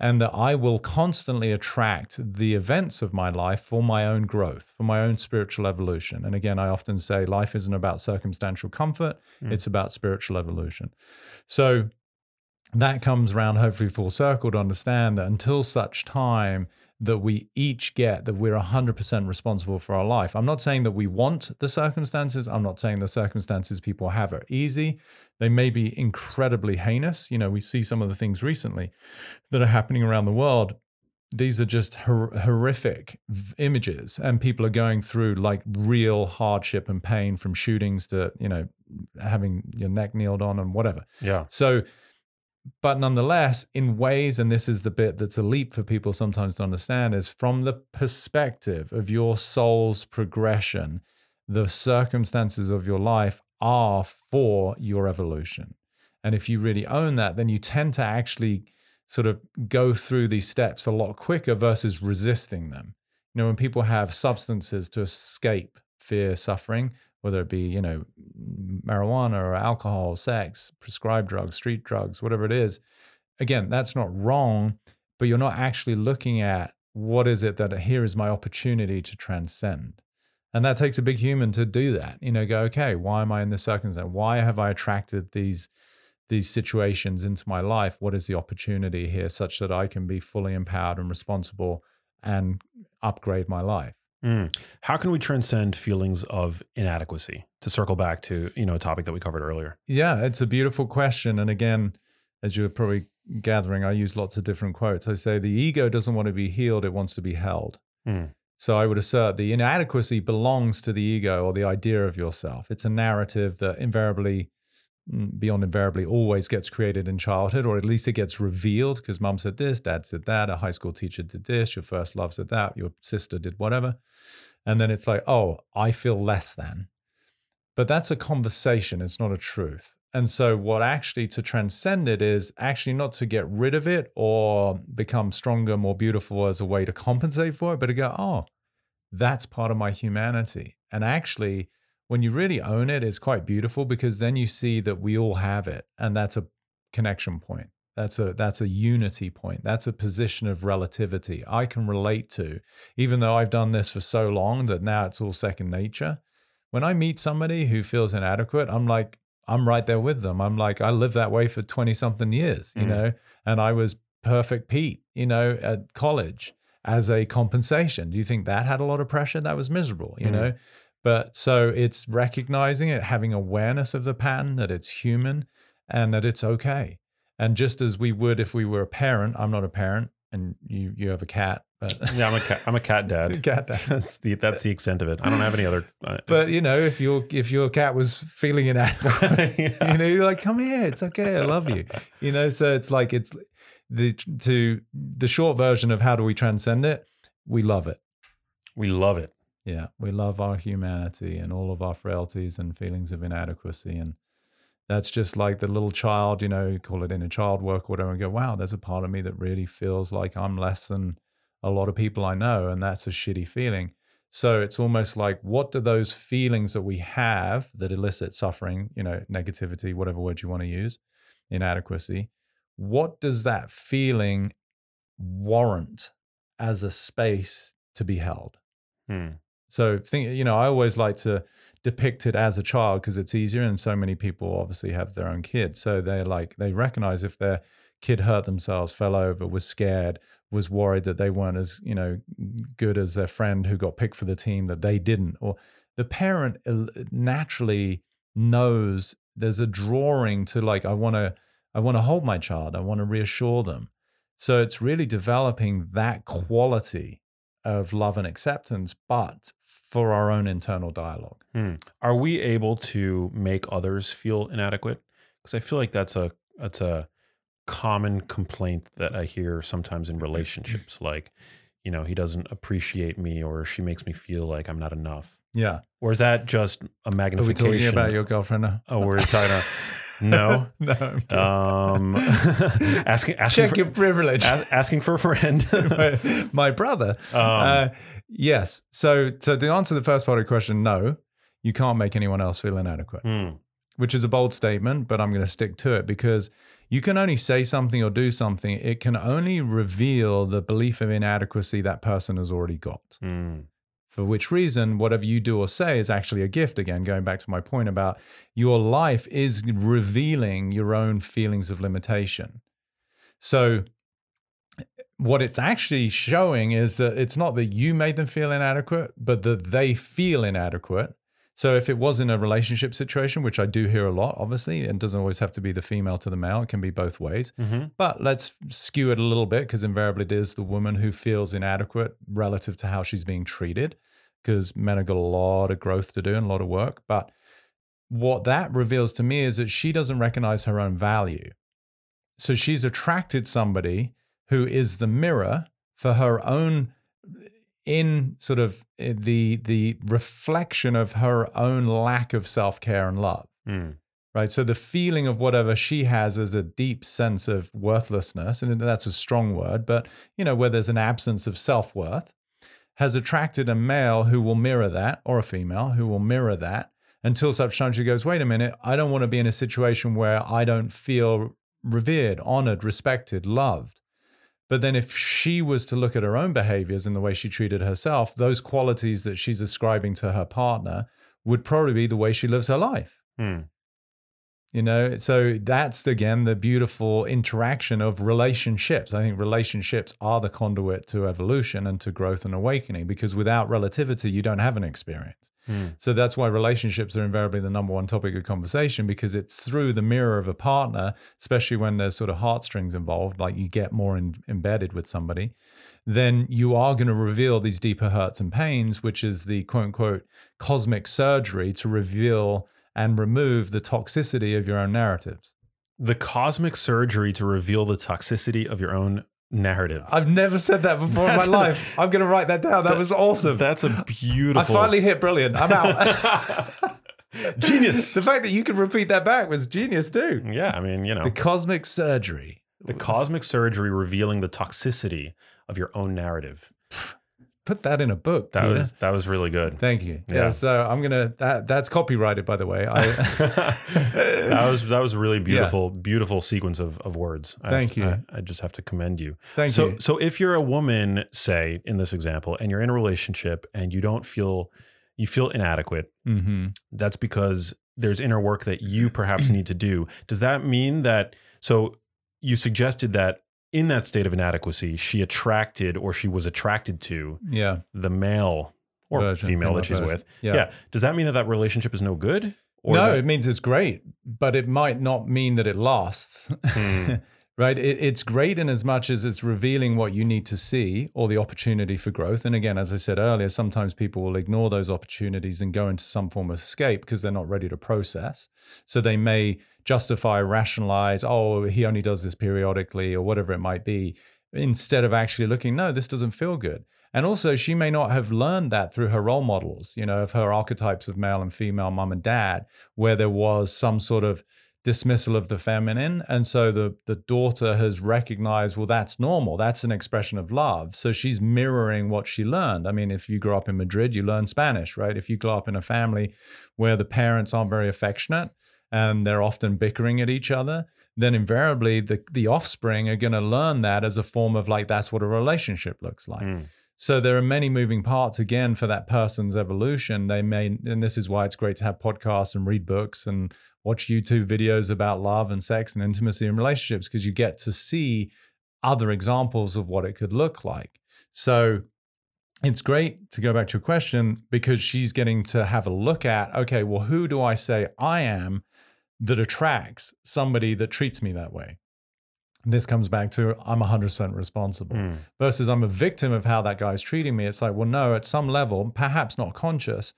[0.00, 4.72] and that I will constantly attract the events of my life for my own growth,
[4.76, 6.24] for my own spiritual evolution.
[6.24, 9.52] And again, I often say life isn't about circumstantial comfort, Mm.
[9.52, 10.92] it's about spiritual evolution.
[11.46, 11.88] So
[12.74, 16.66] that comes around hopefully full circle to understand that until such time
[17.02, 20.36] that we each get that we're 100% responsible for our life.
[20.36, 22.46] I'm not saying that we want the circumstances.
[22.46, 25.00] I'm not saying the circumstances people have are easy.
[25.40, 27.28] They may be incredibly heinous.
[27.28, 28.92] You know, we see some of the things recently
[29.50, 30.74] that are happening around the world.
[31.34, 36.88] These are just hor- horrific v- images, and people are going through like real hardship
[36.88, 38.68] and pain from shootings to, you know,
[39.20, 41.04] having your neck kneeled on and whatever.
[41.20, 41.46] yeah.
[41.48, 41.82] So,
[42.80, 46.56] but nonetheless, in ways, and this is the bit that's a leap for people sometimes
[46.56, 51.00] to understand, is from the perspective of your soul's progression,
[51.48, 55.74] the circumstances of your life are for your evolution.
[56.24, 58.64] And if you really own that, then you tend to actually
[59.06, 62.94] sort of go through these steps a lot quicker versus resisting them.
[63.34, 66.92] You know, when people have substances to escape fear, suffering,
[67.22, 68.04] whether it be, you know,
[68.84, 72.80] marijuana or alcohol, sex, prescribed drugs, street drugs, whatever it is,
[73.40, 74.78] again, that's not wrong,
[75.18, 79.16] but you're not actually looking at what is it that here is my opportunity to
[79.16, 79.94] transcend.
[80.54, 82.18] And that takes a big human to do that.
[82.20, 84.08] You know, go, okay, why am I in this circumstance?
[84.10, 85.68] Why have I attracted these
[86.28, 87.96] these situations into my life?
[88.00, 91.84] What is the opportunity here such that I can be fully empowered and responsible
[92.22, 92.60] and
[93.02, 93.94] upgrade my life?
[94.24, 94.54] Mm.
[94.82, 97.44] How can we transcend feelings of inadequacy?
[97.62, 99.78] To circle back to you know a topic that we covered earlier.
[99.86, 101.38] Yeah, it's a beautiful question.
[101.38, 101.94] And again,
[102.42, 103.06] as you're probably
[103.40, 105.08] gathering, I use lots of different quotes.
[105.08, 107.78] I say the ego doesn't want to be healed, it wants to be held.
[108.04, 108.26] Hmm.
[108.56, 112.70] So I would assert the inadequacy belongs to the ego or the idea of yourself.
[112.70, 114.50] It's a narrative that invariably,
[115.12, 119.20] mm, beyond invariably, always gets created in childhood, or at least it gets revealed because
[119.20, 122.34] mom said this, dad said that, a high school teacher did this, your first love
[122.34, 123.96] said that, your sister did whatever.
[124.64, 126.88] And then it's like, oh, I feel less than.
[127.76, 129.96] But that's a conversation, it's not a truth.
[130.14, 134.12] And so, what actually to transcend it is actually not to get rid of it
[134.14, 138.14] or become stronger, more beautiful as a way to compensate for it, but to go,
[138.18, 138.44] oh,
[139.10, 140.76] that's part of my humanity.
[140.90, 141.70] And actually,
[142.08, 145.36] when you really own it, it's quite beautiful because then you see that we all
[145.36, 145.86] have it.
[145.98, 146.44] And that's a
[146.92, 147.68] connection point.
[147.96, 149.62] That's a that's a unity point.
[149.62, 152.60] That's a position of relativity I can relate to,
[152.96, 156.18] even though I've done this for so long that now it's all second nature.
[156.70, 160.40] When I meet somebody who feels inadequate, I'm like, I'm right there with them.
[160.40, 162.88] I'm like, I lived that way for 20 something years, you Mm.
[162.88, 163.12] know,
[163.44, 168.10] and I was perfect Pete, you know, at college as a compensation.
[168.10, 169.40] Do you think that had a lot of pressure?
[169.40, 170.32] That was miserable, you Mm.
[170.32, 170.52] know?
[171.04, 175.46] But so it's recognizing it, having awareness of the pattern, that it's human
[175.90, 176.98] and that it's okay.
[177.42, 180.54] And just as we would if we were a parent, I'm not a parent and
[180.66, 182.60] you you have a cat, but Yeah, I'm a cat.
[182.66, 183.42] I'm a cat dad.
[183.50, 183.80] cat dad.
[183.88, 185.18] That's the that's the extent of it.
[185.22, 185.84] I don't have any other.
[186.04, 189.92] Uh, But you know, if your if your cat was feeling inadequate, Yeah.
[189.92, 191.84] you know, you're like, come here, it's okay, I love you.
[192.20, 193.32] You know, so it's like it's
[193.90, 194.12] the
[194.48, 197.04] to the short version of how do we transcend it?
[197.46, 198.00] We love it.
[198.76, 199.32] we love it.
[199.64, 204.14] Yeah, we love our humanity and all of our frailties and feelings of inadequacy, and
[204.88, 208.10] that's just like the little child, you know, call it inner child work, or whatever.
[208.10, 211.18] And go, wow, there's a part of me that really feels like I'm less than
[211.62, 213.92] a lot of people I know, and that's a shitty feeling.
[214.30, 219.02] So it's almost like, what do those feelings that we have that elicit suffering, you
[219.02, 220.98] know, negativity, whatever word you want to use,
[221.50, 222.30] inadequacy,
[222.76, 224.52] what does that feeling
[225.18, 226.10] warrant
[226.58, 228.56] as a space to be held?
[229.08, 229.28] Hmm.
[229.68, 231.44] So think, you know, I always like to
[231.82, 235.28] depict it as a child because it's easier, and so many people obviously have their
[235.28, 237.60] own kids, so they're like they recognize if their
[238.00, 240.18] kid hurt themselves, fell over, was scared,
[240.50, 242.20] was worried that they weren't as you know
[242.76, 245.56] good as their friend who got picked for the team that they didn't, or
[245.96, 248.02] the parent uh, naturally
[248.34, 251.34] knows there's a drawing to like I want to
[251.74, 253.88] I want to hold my child, I want to reassure them.
[254.36, 257.22] So it's really developing that quality
[257.64, 259.52] of love and acceptance, but
[259.92, 261.44] for our own internal dialogue.
[261.54, 261.74] Hmm.
[262.00, 265.02] Are we able to make others feel inadequate?
[265.42, 267.08] Because I feel like that's a that's a
[267.66, 271.02] common complaint that I hear sometimes in relationships.
[271.02, 271.30] Like,
[271.84, 275.36] you know, he doesn't appreciate me, or she makes me feel like I'm not enough.
[275.52, 275.80] Yeah.
[276.00, 277.66] Or is that just a magnification?
[277.66, 278.80] Are we talking about your girlfriend now?
[278.88, 279.64] Oh, we're talking about
[280.22, 280.66] no.
[280.80, 281.38] no.
[281.38, 282.16] Um,
[283.06, 284.44] asking asking Check for, your privilege.
[284.44, 285.66] as- asking for a friend.
[285.72, 287.18] my, my brother.
[287.34, 287.88] Um, uh,
[288.32, 288.82] yes.
[288.90, 291.16] So, so to answer the first part of the question, no,
[291.62, 293.22] you can't make anyone else feel inadequate.
[293.22, 293.50] hmm.
[293.96, 296.50] which is a bold statement, but I'm going to stick to it because
[296.88, 298.78] you can only say something or do something.
[298.78, 303.00] It can only reveal the belief of inadequacy that person has already got.
[303.20, 303.60] Hmm.
[304.10, 306.78] For which reason, whatever you do or say is actually a gift.
[306.78, 308.18] Again, going back to my point about
[308.54, 312.60] your life is revealing your own feelings of limitation.
[313.38, 313.84] So,
[315.18, 319.42] what it's actually showing is that it's not that you made them feel inadequate, but
[319.42, 321.14] that they feel inadequate.
[321.54, 324.80] So, if it was in a relationship situation, which I do hear a lot, obviously,
[324.80, 327.20] it doesn't always have to be the female to the male, it can be both
[327.20, 327.52] ways.
[327.58, 331.12] hmm But let's skew it a little bit because invariably it is the woman who
[331.12, 333.96] feels inadequate relative to how she's being treated
[334.42, 337.02] because men have got a lot of growth to do and a lot of work.
[337.06, 337.30] But
[338.08, 341.50] what that reveals to me is that she doesn't recognize her own value.
[342.38, 344.14] So she's attracted somebody
[344.52, 345.56] who is the mirror
[346.02, 346.92] for her own
[347.84, 353.48] in sort of eh, the the reflection of her own lack of self-care and love
[353.66, 353.90] Hmm.
[354.34, 354.50] right?
[354.56, 359.06] So the feeling of whatever she has is a deep sense of worthlessness, and that's
[359.06, 360.02] a strong word, but
[360.38, 362.28] you know, where there's an absence of self worth,
[362.96, 366.92] has attracted a male who will mirror that, or a female who will mirror that,
[367.24, 369.52] until such time she goes, wait a minute, I don't want to be in a
[369.64, 374.00] situation where I don't feel revered, honored, respected, loved.
[374.72, 377.50] But then, if she was to look at her own behaviors and the way she
[377.50, 381.08] treated herself, those qualities that she's ascribing to her partner
[381.44, 383.20] would probably be the way she lives her life.
[383.36, 383.64] Hmm.
[384.72, 389.12] you know so that's again the beautiful interaction of relationships.
[389.12, 393.68] I think relationships are the conduit to evolution and to growth and awakening because without
[393.68, 395.88] relativity you don't have an experience Hmm.
[395.96, 399.92] so that's why relationships are invariably the number one topic of conversation because it's through
[399.92, 403.92] the mirror of a partner especially when there's sort of heartstrings involved like you get
[403.92, 405.52] more in, embedded with somebody
[406.04, 409.84] then you are going to reveal these deeper hurts and pains which is the quote
[409.84, 410.26] unquote
[410.58, 415.54] cosmic surgery to reveal and remove the toxicity of your own narratives.
[415.98, 420.02] The cosmic surgery to reveal the toxicity of your own narrative.
[420.10, 421.98] I've never said that before That's in my a- life.
[421.98, 422.84] I'm going to write that down.
[422.84, 423.58] That was awesome.
[423.58, 424.60] That's a beautiful.
[424.60, 425.56] I finally hit brilliant.
[425.56, 426.98] I'm out.
[427.58, 428.12] Genius.
[428.14, 430.42] the fact that you could repeat that back was genius too.
[430.50, 432.62] yeah, I mean, you know, The cosmic surgery.
[432.84, 435.32] the cosmic surgery revealing the toxicity
[435.68, 436.70] of your own narrative.
[437.64, 438.52] Put that in a book.
[438.52, 439.78] That was that was really good.
[439.78, 440.22] Thank you.
[440.28, 440.34] Yeah.
[440.34, 440.50] Yeah.
[440.50, 442.86] So I'm gonna that that's copyrighted by the way.
[442.90, 443.06] I,
[443.86, 447.56] that was that was a really beautiful beautiful sequence of, of words.
[447.62, 448.24] I Thank have- you.
[448.32, 449.36] I, I just have to commend you.
[449.54, 449.96] thank so you.
[450.00, 453.92] so if you're a woman, say in this example, and you're in a relationship and
[453.92, 454.70] you don't feel
[455.16, 456.68] you feel inadequate, Mm-hmm.
[456.92, 460.06] that's because there's inner work that you perhaps need to do.
[460.26, 461.36] Does that mean that?
[461.60, 461.96] So
[462.40, 463.38] you suggested that
[463.72, 467.78] in that state of inadequacy, she attracted or she was attracted to Yeah.
[467.94, 468.74] the male
[469.10, 470.06] or female that she's version.
[470.12, 470.24] with.
[470.42, 470.70] Yeah.
[470.90, 472.54] Does that mean that that relationship is no good?
[472.82, 476.50] Or no, that- it means it's great, but it might not mean that it lasts.
[476.66, 477.14] Hmm.
[477.58, 477.78] right?
[477.78, 481.28] It, it's great in as much as it's revealing what you need to see or
[481.28, 482.44] the opportunity for growth.
[482.46, 486.02] And again, as I said earlier, sometimes people will ignore those opportunities and go into
[486.02, 488.48] some form of escape because they're not ready to process.
[488.86, 493.84] So they may justify, rationalize, oh, he only does this periodically or whatever it might
[493.84, 494.16] be,
[494.52, 496.84] instead of actually looking, no, this doesn't feel good.
[497.14, 500.32] And also, she may not have learned that through her role models, you know, of
[500.32, 502.64] her archetypes of male and female mum and dad,
[502.94, 504.42] where there was some sort of
[504.84, 506.22] dismissal of the feminine.
[506.28, 509.56] And so the, the daughter has recognized, well, that's normal.
[509.56, 510.96] That's an expression of love.
[510.96, 512.88] So she's mirroring what she learned.
[512.88, 515.16] I mean, if you grow up in Madrid, you learn Spanish, right?
[515.16, 516.34] If you grow up in a family
[516.76, 518.50] where the parents aren't very affectionate
[518.92, 520.86] and they're often bickering at each other,
[521.16, 524.86] then invariably the, the offspring are going to learn that as a form of like,
[524.86, 526.42] that's what a relationship looks like.
[526.42, 526.60] Hmm.
[526.96, 530.28] So there are many moving parts again for that person's evolution.
[530.28, 533.52] They may, and this is why it's great to have podcasts and read books and
[533.82, 537.72] watch YouTube videos about love and sex and intimacy and relationships because you get to
[537.72, 538.30] see
[538.84, 541.00] other examples of what it could look like.
[541.32, 541.82] So
[542.62, 546.24] it's great to go back to your question because she's getting to have a look
[546.24, 548.62] at, okay, well, who do I say I am
[549.22, 551.78] that attracts somebody that treats me that way?
[552.64, 555.14] This comes back to I'm 100% responsible Hmm.
[555.40, 557.46] versus I'm a victim of how that guy's treating me.
[557.46, 560.14] It's like, well, no, at some level, perhaps not conscious,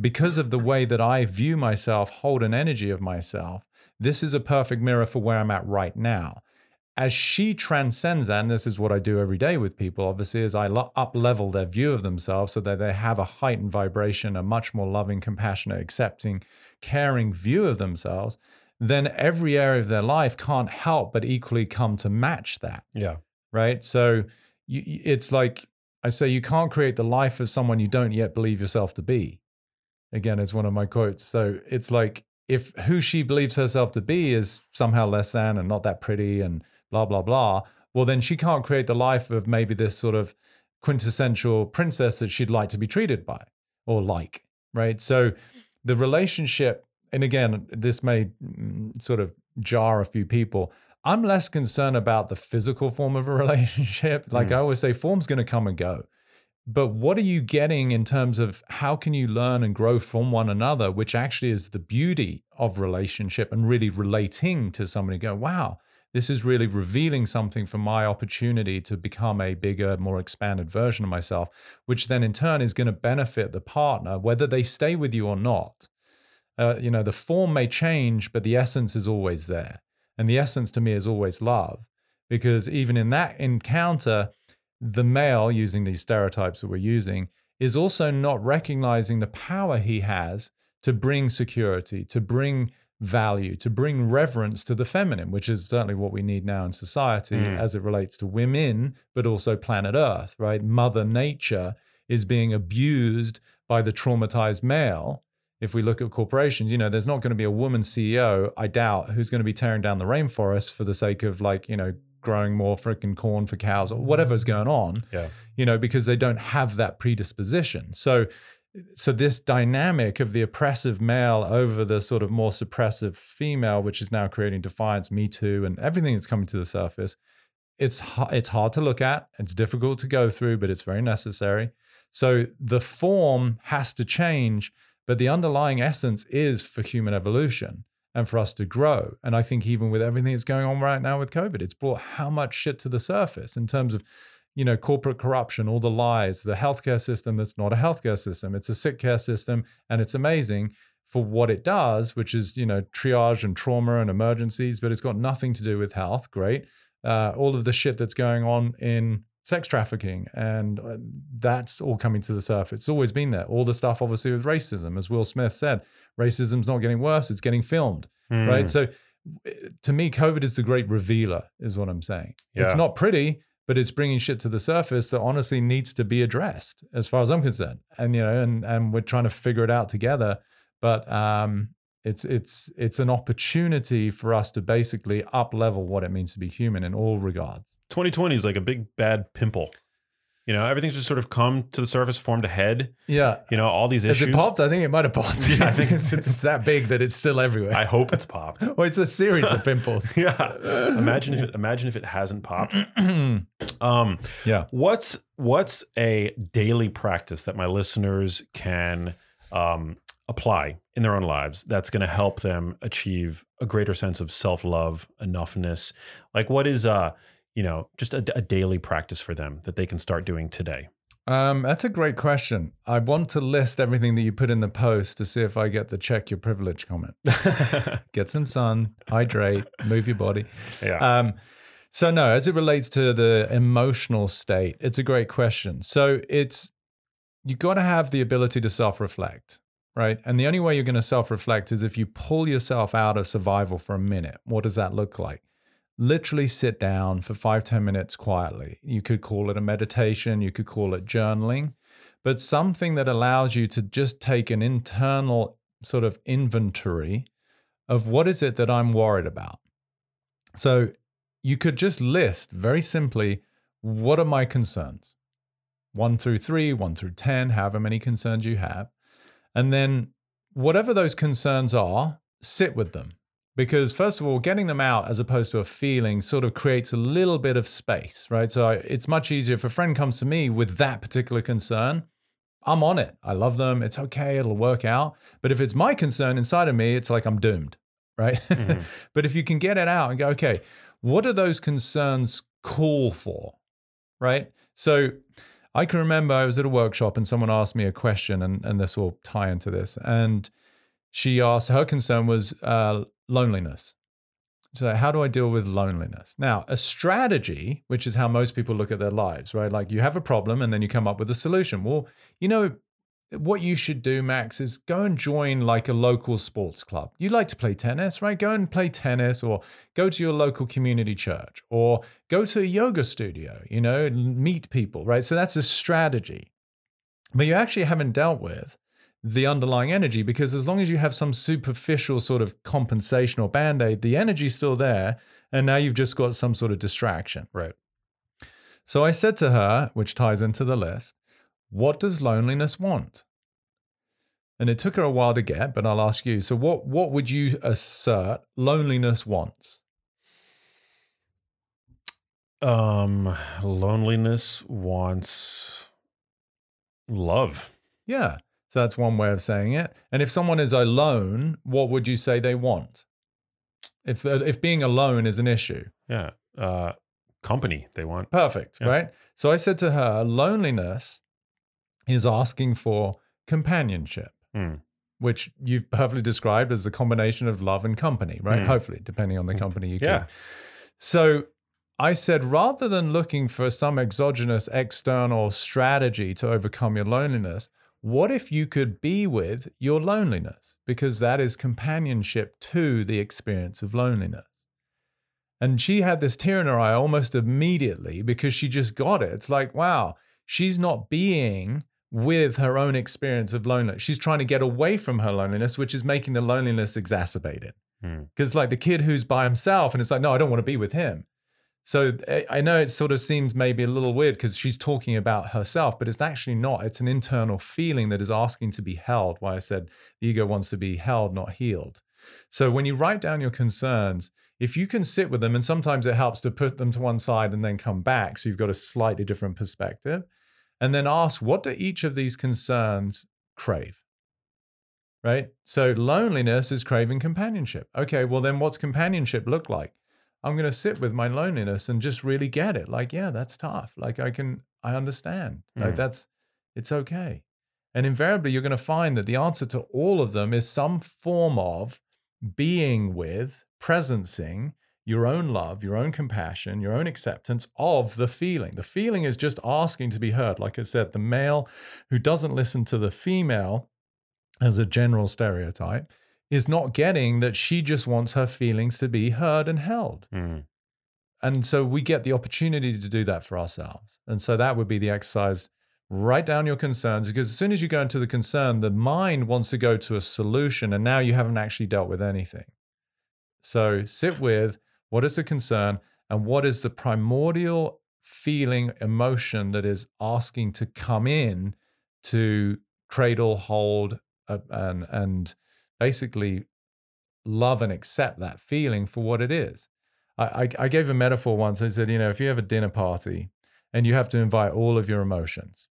[0.00, 3.64] because of the way that I view myself, hold an energy of myself,
[3.98, 6.42] this is a perfect mirror for where I'm at right now.
[6.96, 10.42] As she transcends that, and this is what I do every day with people, obviously,
[10.42, 14.36] is I up level their view of themselves so that they have a heightened vibration,
[14.36, 16.42] a much more loving, compassionate, accepting,
[16.80, 18.38] caring view of themselves.
[18.80, 23.16] Then every area of their life can't help but equally come to match that Yeah.
[23.52, 23.82] right?
[23.84, 24.24] So
[24.66, 25.66] you, it's like
[26.04, 29.02] I say, you can't create the life of someone you don't yet believe yourself to
[29.02, 29.40] be.
[30.12, 31.24] Again, it's one of my quotes.
[31.24, 35.68] So it's like if who she believes herself to be is somehow less than and
[35.68, 37.62] not that pretty and blah blah blah,
[37.94, 40.34] well then she can't create the life of maybe this sort of
[40.82, 43.42] quintessential princess that she'd like to be treated by
[43.86, 45.00] or like, right?
[45.00, 45.32] So
[45.84, 50.72] the relationship, and again, this may mm, sort of jar a few people.
[51.04, 54.32] I'm less concerned about the physical form of a relationship.
[54.32, 54.52] Like Mm.
[54.52, 56.04] I always say, form's going to come and go.
[56.66, 60.30] But what are you getting in terms of how can you learn and grow from
[60.30, 65.34] one another, which actually is the beauty of relationship and really relating to somebody go,
[65.34, 65.78] wow,
[66.14, 71.04] this is really revealing something for my opportunity to become a bigger, more expanded version
[71.04, 71.48] of myself,
[71.86, 75.26] which then in turn is going to benefit the partner, whether they stay with you
[75.26, 75.88] or not.
[76.56, 79.80] Uh, you know, the form may change, but the essence is always there.
[80.16, 81.84] And the essence to me is always love,
[82.28, 84.30] because even in that encounter,
[84.80, 87.28] the male, using these stereotypes that we're using,
[87.60, 90.50] is also not recognizing the power he has
[90.82, 92.70] to bring security, to bring
[93.00, 96.72] value, to bring reverence to the feminine, which is certainly what we need now in
[96.72, 97.58] society Mm.
[97.58, 100.62] as it relates to women, but also planet Earth, right?
[100.62, 101.74] Mother Nature
[102.08, 105.22] is being abused by the traumatized male.
[105.60, 108.52] If we look at corporations, you know, there's not going to be a woman CEO,
[108.56, 111.68] I doubt, who's going to be tearing down the rainforest for the sake of like,
[111.68, 115.28] you know, growing more freaking corn for cows or whatever's going on Yeah.
[115.56, 118.26] you know because they don't have that predisposition so
[118.94, 124.00] so this dynamic of the oppressive male over the sort of more suppressive female which
[124.02, 127.16] is now creating defiance me too and everything that's coming to the surface
[127.78, 131.70] it's it's hard to look at it's difficult to go through but it's very necessary
[132.10, 134.72] so the form has to change
[135.06, 139.14] but the underlying essence is for human evolution and for us to grow.
[139.22, 142.00] And I think even with everything that's going on right now with COVID, it's brought
[142.00, 144.02] how much shit to the surface in terms of,
[144.58, 148.56] you know, corporate corruption, all the lies, the healthcare system that's not a healthcare system.
[148.56, 150.72] It's a sick care system and it's amazing
[151.06, 155.00] for what it does, which is, you know, triage and trauma and emergencies, but it's
[155.00, 156.28] got nothing to do with health.
[156.32, 156.66] Great.
[157.04, 160.96] Uh, all of the shit that's going on in sex trafficking and uh,
[161.38, 162.80] that's all coming to the surface.
[162.80, 163.44] It's always been there.
[163.44, 165.82] All the stuff obviously with racism, as Will Smith said,
[166.20, 168.48] racism's not getting worse, it's getting filmed Hmm.
[168.48, 168.68] right?
[168.68, 168.88] So
[169.46, 169.50] uh,
[169.82, 172.34] to me, COVID is the great revealer, is what I'm saying.
[172.54, 176.22] It's not pretty, but it's bringing shit to the surface that honestly needs to be
[176.22, 177.80] addressed, as far as I'm concerned.
[177.98, 180.38] And you know, and and we're trying to figure it out together.
[180.80, 181.68] But um,
[182.02, 186.38] it's it's it's an opportunity for us to basically up level what it means to
[186.38, 187.70] be human in all regards.
[187.90, 189.70] 2020 is like a big bad pimple.
[190.48, 192.94] You know, everything's just sort of come to the surface, formed a head.
[193.06, 193.40] Yeah.
[193.50, 194.34] You know, all these Has issues.
[194.34, 194.60] it popped?
[194.60, 195.46] I think it might have popped.
[195.58, 197.76] Yeah, I think it's, it's that big that it's still everywhere.
[197.76, 198.62] I hope it's popped.
[198.76, 200.10] well, it's a series of pimples.
[200.16, 200.56] yeah.
[200.88, 202.74] Imagine if it imagine if it hasn't popped.
[203.80, 204.64] Um yeah.
[204.70, 209.14] what's what's a daily practice that my listeners can
[209.52, 214.20] um apply in their own lives that's going to help them achieve a greater sense
[214.20, 215.92] of self-love, enoughness?
[216.34, 217.10] Like what is uh
[217.58, 220.86] you know, just a, a daily practice for them that they can start doing today.
[221.26, 222.70] Um, that's a great question.
[222.86, 225.66] I want to list everything that you put in the post to see if I
[225.66, 227.14] get the check your privilege comment.
[228.12, 230.44] get some sun, hydrate, move your body.
[230.80, 230.98] yeah.
[231.00, 231.34] Um,
[231.90, 235.82] so no, as it relates to the emotional state, it's a great question.
[235.82, 236.70] So it's
[237.44, 239.58] you got to have the ability to self-reflect,
[239.96, 240.18] right?
[240.24, 243.26] And the only way you're going to self-reflect is if you pull yourself out of
[243.26, 244.38] survival for a minute.
[244.44, 245.42] What does that look like?
[245.98, 248.78] Literally sit down for five ten minutes quietly.
[248.82, 251.74] You could call it a meditation, you could call it journaling,
[252.24, 257.24] but something that allows you to just take an internal sort of inventory
[257.88, 259.58] of what is it that I'm worried about.
[260.54, 260.90] So
[261.42, 263.42] you could just list very simply
[263.80, 265.16] what are my concerns?
[265.92, 268.88] One through three, one through 10, however many concerns you have.
[269.54, 270.08] And then
[270.52, 273.12] whatever those concerns are, sit with them.
[273.58, 276.92] Because, first of all, getting them out as opposed to a feeling sort of creates
[276.92, 278.52] a little bit of space, right?
[278.52, 282.04] So I, it's much easier if a friend comes to me with that particular concern,
[282.64, 283.16] I'm on it.
[283.24, 283.82] I love them.
[283.82, 284.36] It's okay.
[284.36, 285.16] It'll work out.
[285.42, 287.76] But if it's my concern inside of me, it's like I'm doomed,
[288.16, 288.40] right?
[288.48, 288.84] Mhm.
[289.12, 290.60] but if you can get it out and go, okay,
[291.00, 293.54] what are those concerns call for?
[294.20, 294.52] Right.
[294.74, 295.08] So
[295.74, 298.64] I can remember I was at a workshop and someone asked me a question, and,
[298.64, 299.98] and this will tie into this.
[300.04, 300.48] And
[301.10, 303.94] she asked, her concern was uh, loneliness.
[304.74, 306.34] So, how do I deal with loneliness?
[306.38, 309.72] Now, a strategy, which is how most people look at their lives, right?
[309.72, 311.84] Like you have a problem and then you come up with a solution.
[311.84, 312.06] Well,
[312.38, 312.76] you know,
[313.30, 317.12] what you should do, Max, is go and join like a local sports club.
[317.18, 318.38] You like to play tennis, right?
[318.38, 319.60] Go and play tennis or
[319.94, 324.70] go to your local community church or go to a yoga studio, you know, meet
[324.70, 325.24] people, right?
[325.24, 326.52] So that's a strategy.
[327.34, 328.78] But you actually haven't dealt with
[329.24, 333.48] the underlying energy because as long as you have some superficial sort of compensation or
[333.48, 335.18] band aid, the energy's still there.
[335.50, 337.48] And now you've just got some sort of distraction.
[337.52, 337.72] right.
[338.84, 341.14] So I said to her, which ties into the list,
[341.70, 343.24] what does loneliness want?
[344.58, 346.40] And it took her a while to get, but I'll ask you.
[346.40, 349.80] So what what would you assert loneliness wants?
[352.60, 355.88] Um loneliness wants
[357.08, 357.72] love.
[358.06, 358.38] Yeah.
[358.68, 359.94] So that's one way of saying it.
[360.12, 363.06] And if someone is alone, what would you say they want?
[364.04, 365.84] If uh, if being alone is an issue.
[366.08, 366.30] Yeah.
[366.56, 366.92] Uh
[367.42, 368.30] company they want.
[368.30, 368.88] Perfect, Yeah.
[368.88, 369.08] right?
[369.34, 371.20] So I said to her, loneliness
[372.08, 373.14] is asking for
[373.46, 374.74] companionship, Hmm.
[375.18, 378.60] which you've perfectly described as the combination of love and company, right?
[378.60, 378.66] Mm.
[378.66, 380.26] Hopefully, depending on the company you Yeah.
[380.98, 381.44] So
[381.98, 387.68] I said, rather than looking for some exogenous external strategy to overcome your loneliness,
[388.08, 390.78] what if you could be with your loneliness?
[390.86, 394.46] Because that is companionship to the experience of loneliness.
[395.60, 399.32] And she had this tear in her eye almost immediately because she just got it.
[399.32, 400.14] It's like, wow,
[400.46, 404.02] she's not being with her own experience of loneliness.
[404.02, 407.74] She's trying to get away from her loneliness, which is making the loneliness exacerbated.
[408.02, 408.22] Hmm.
[408.34, 410.64] Because, like the kid who's by himself, and it's like, no, I don't want to
[410.64, 411.24] be with him.
[411.88, 415.16] So I- I know it sort of seems maybe a little weird because she's talking
[415.16, 416.84] about herself, but it's actually not.
[416.84, 419.38] It's an internal feeling that is asking to be held.
[419.40, 419.88] Why I said
[420.20, 422.02] the ego wants to be held, not healed.
[422.50, 424.30] So when you write down your concerns,
[424.60, 427.18] if you can sit with them, and sometimes it helps to put them to one
[427.18, 430.24] side and then come back, so you've got a slightly different perspective,
[430.82, 433.24] and then ask, what do each of these concerns
[433.56, 434.02] crave?
[435.24, 435.48] Right?
[435.64, 437.88] So loneliness is craving companionship.
[437.96, 439.94] Okay, well, then what's companionship look like?
[440.44, 442.88] I'm going to sit with my loneliness and just really get it.
[442.88, 443.92] Like, yeah, that's tough.
[443.96, 445.62] Like, I can, I understand.
[445.76, 445.96] Like, Mm.
[445.96, 446.26] that's,
[446.76, 447.42] it's okay.
[447.94, 451.00] And invariably, you're going to find that the answer to all of them is some
[451.00, 452.00] form of
[452.54, 454.74] being with, presencing
[455.04, 458.72] your own love, your own compassion, your own acceptance of the feeling.
[458.76, 460.58] The feeling is just asking to be heard.
[460.60, 461.66] Like I said, the male
[462.10, 463.88] who doesn't listen to the female
[464.60, 466.12] as a general stereotype
[466.50, 470.26] is not getting that she just wants her feelings to be heard and held.
[470.32, 470.58] Hmm.
[471.42, 474.18] And so we get the opportunity to do that for ourselves.
[474.26, 475.68] And so that would be the exercise.
[476.10, 479.46] Write down your concerns because as soon as you go into the concern, the mind
[479.46, 480.92] wants to go to a solution.
[480.94, 482.64] And now you haven't actually dealt with anything.
[483.60, 484.78] So sit with
[485.10, 485.98] what is the concern
[486.30, 491.74] and what is the primordial feeling, emotion that is asking to come in
[492.24, 494.18] to cradle, hold,
[494.48, 495.54] uh, and and
[495.98, 496.64] basically
[497.44, 499.88] love and accept that feeling for what it is.
[500.36, 501.82] I, I, I gave a metaphor once.
[501.82, 503.50] I said, you know, if you have a dinner party
[503.92, 505.88] and you have to invite all of your emotions,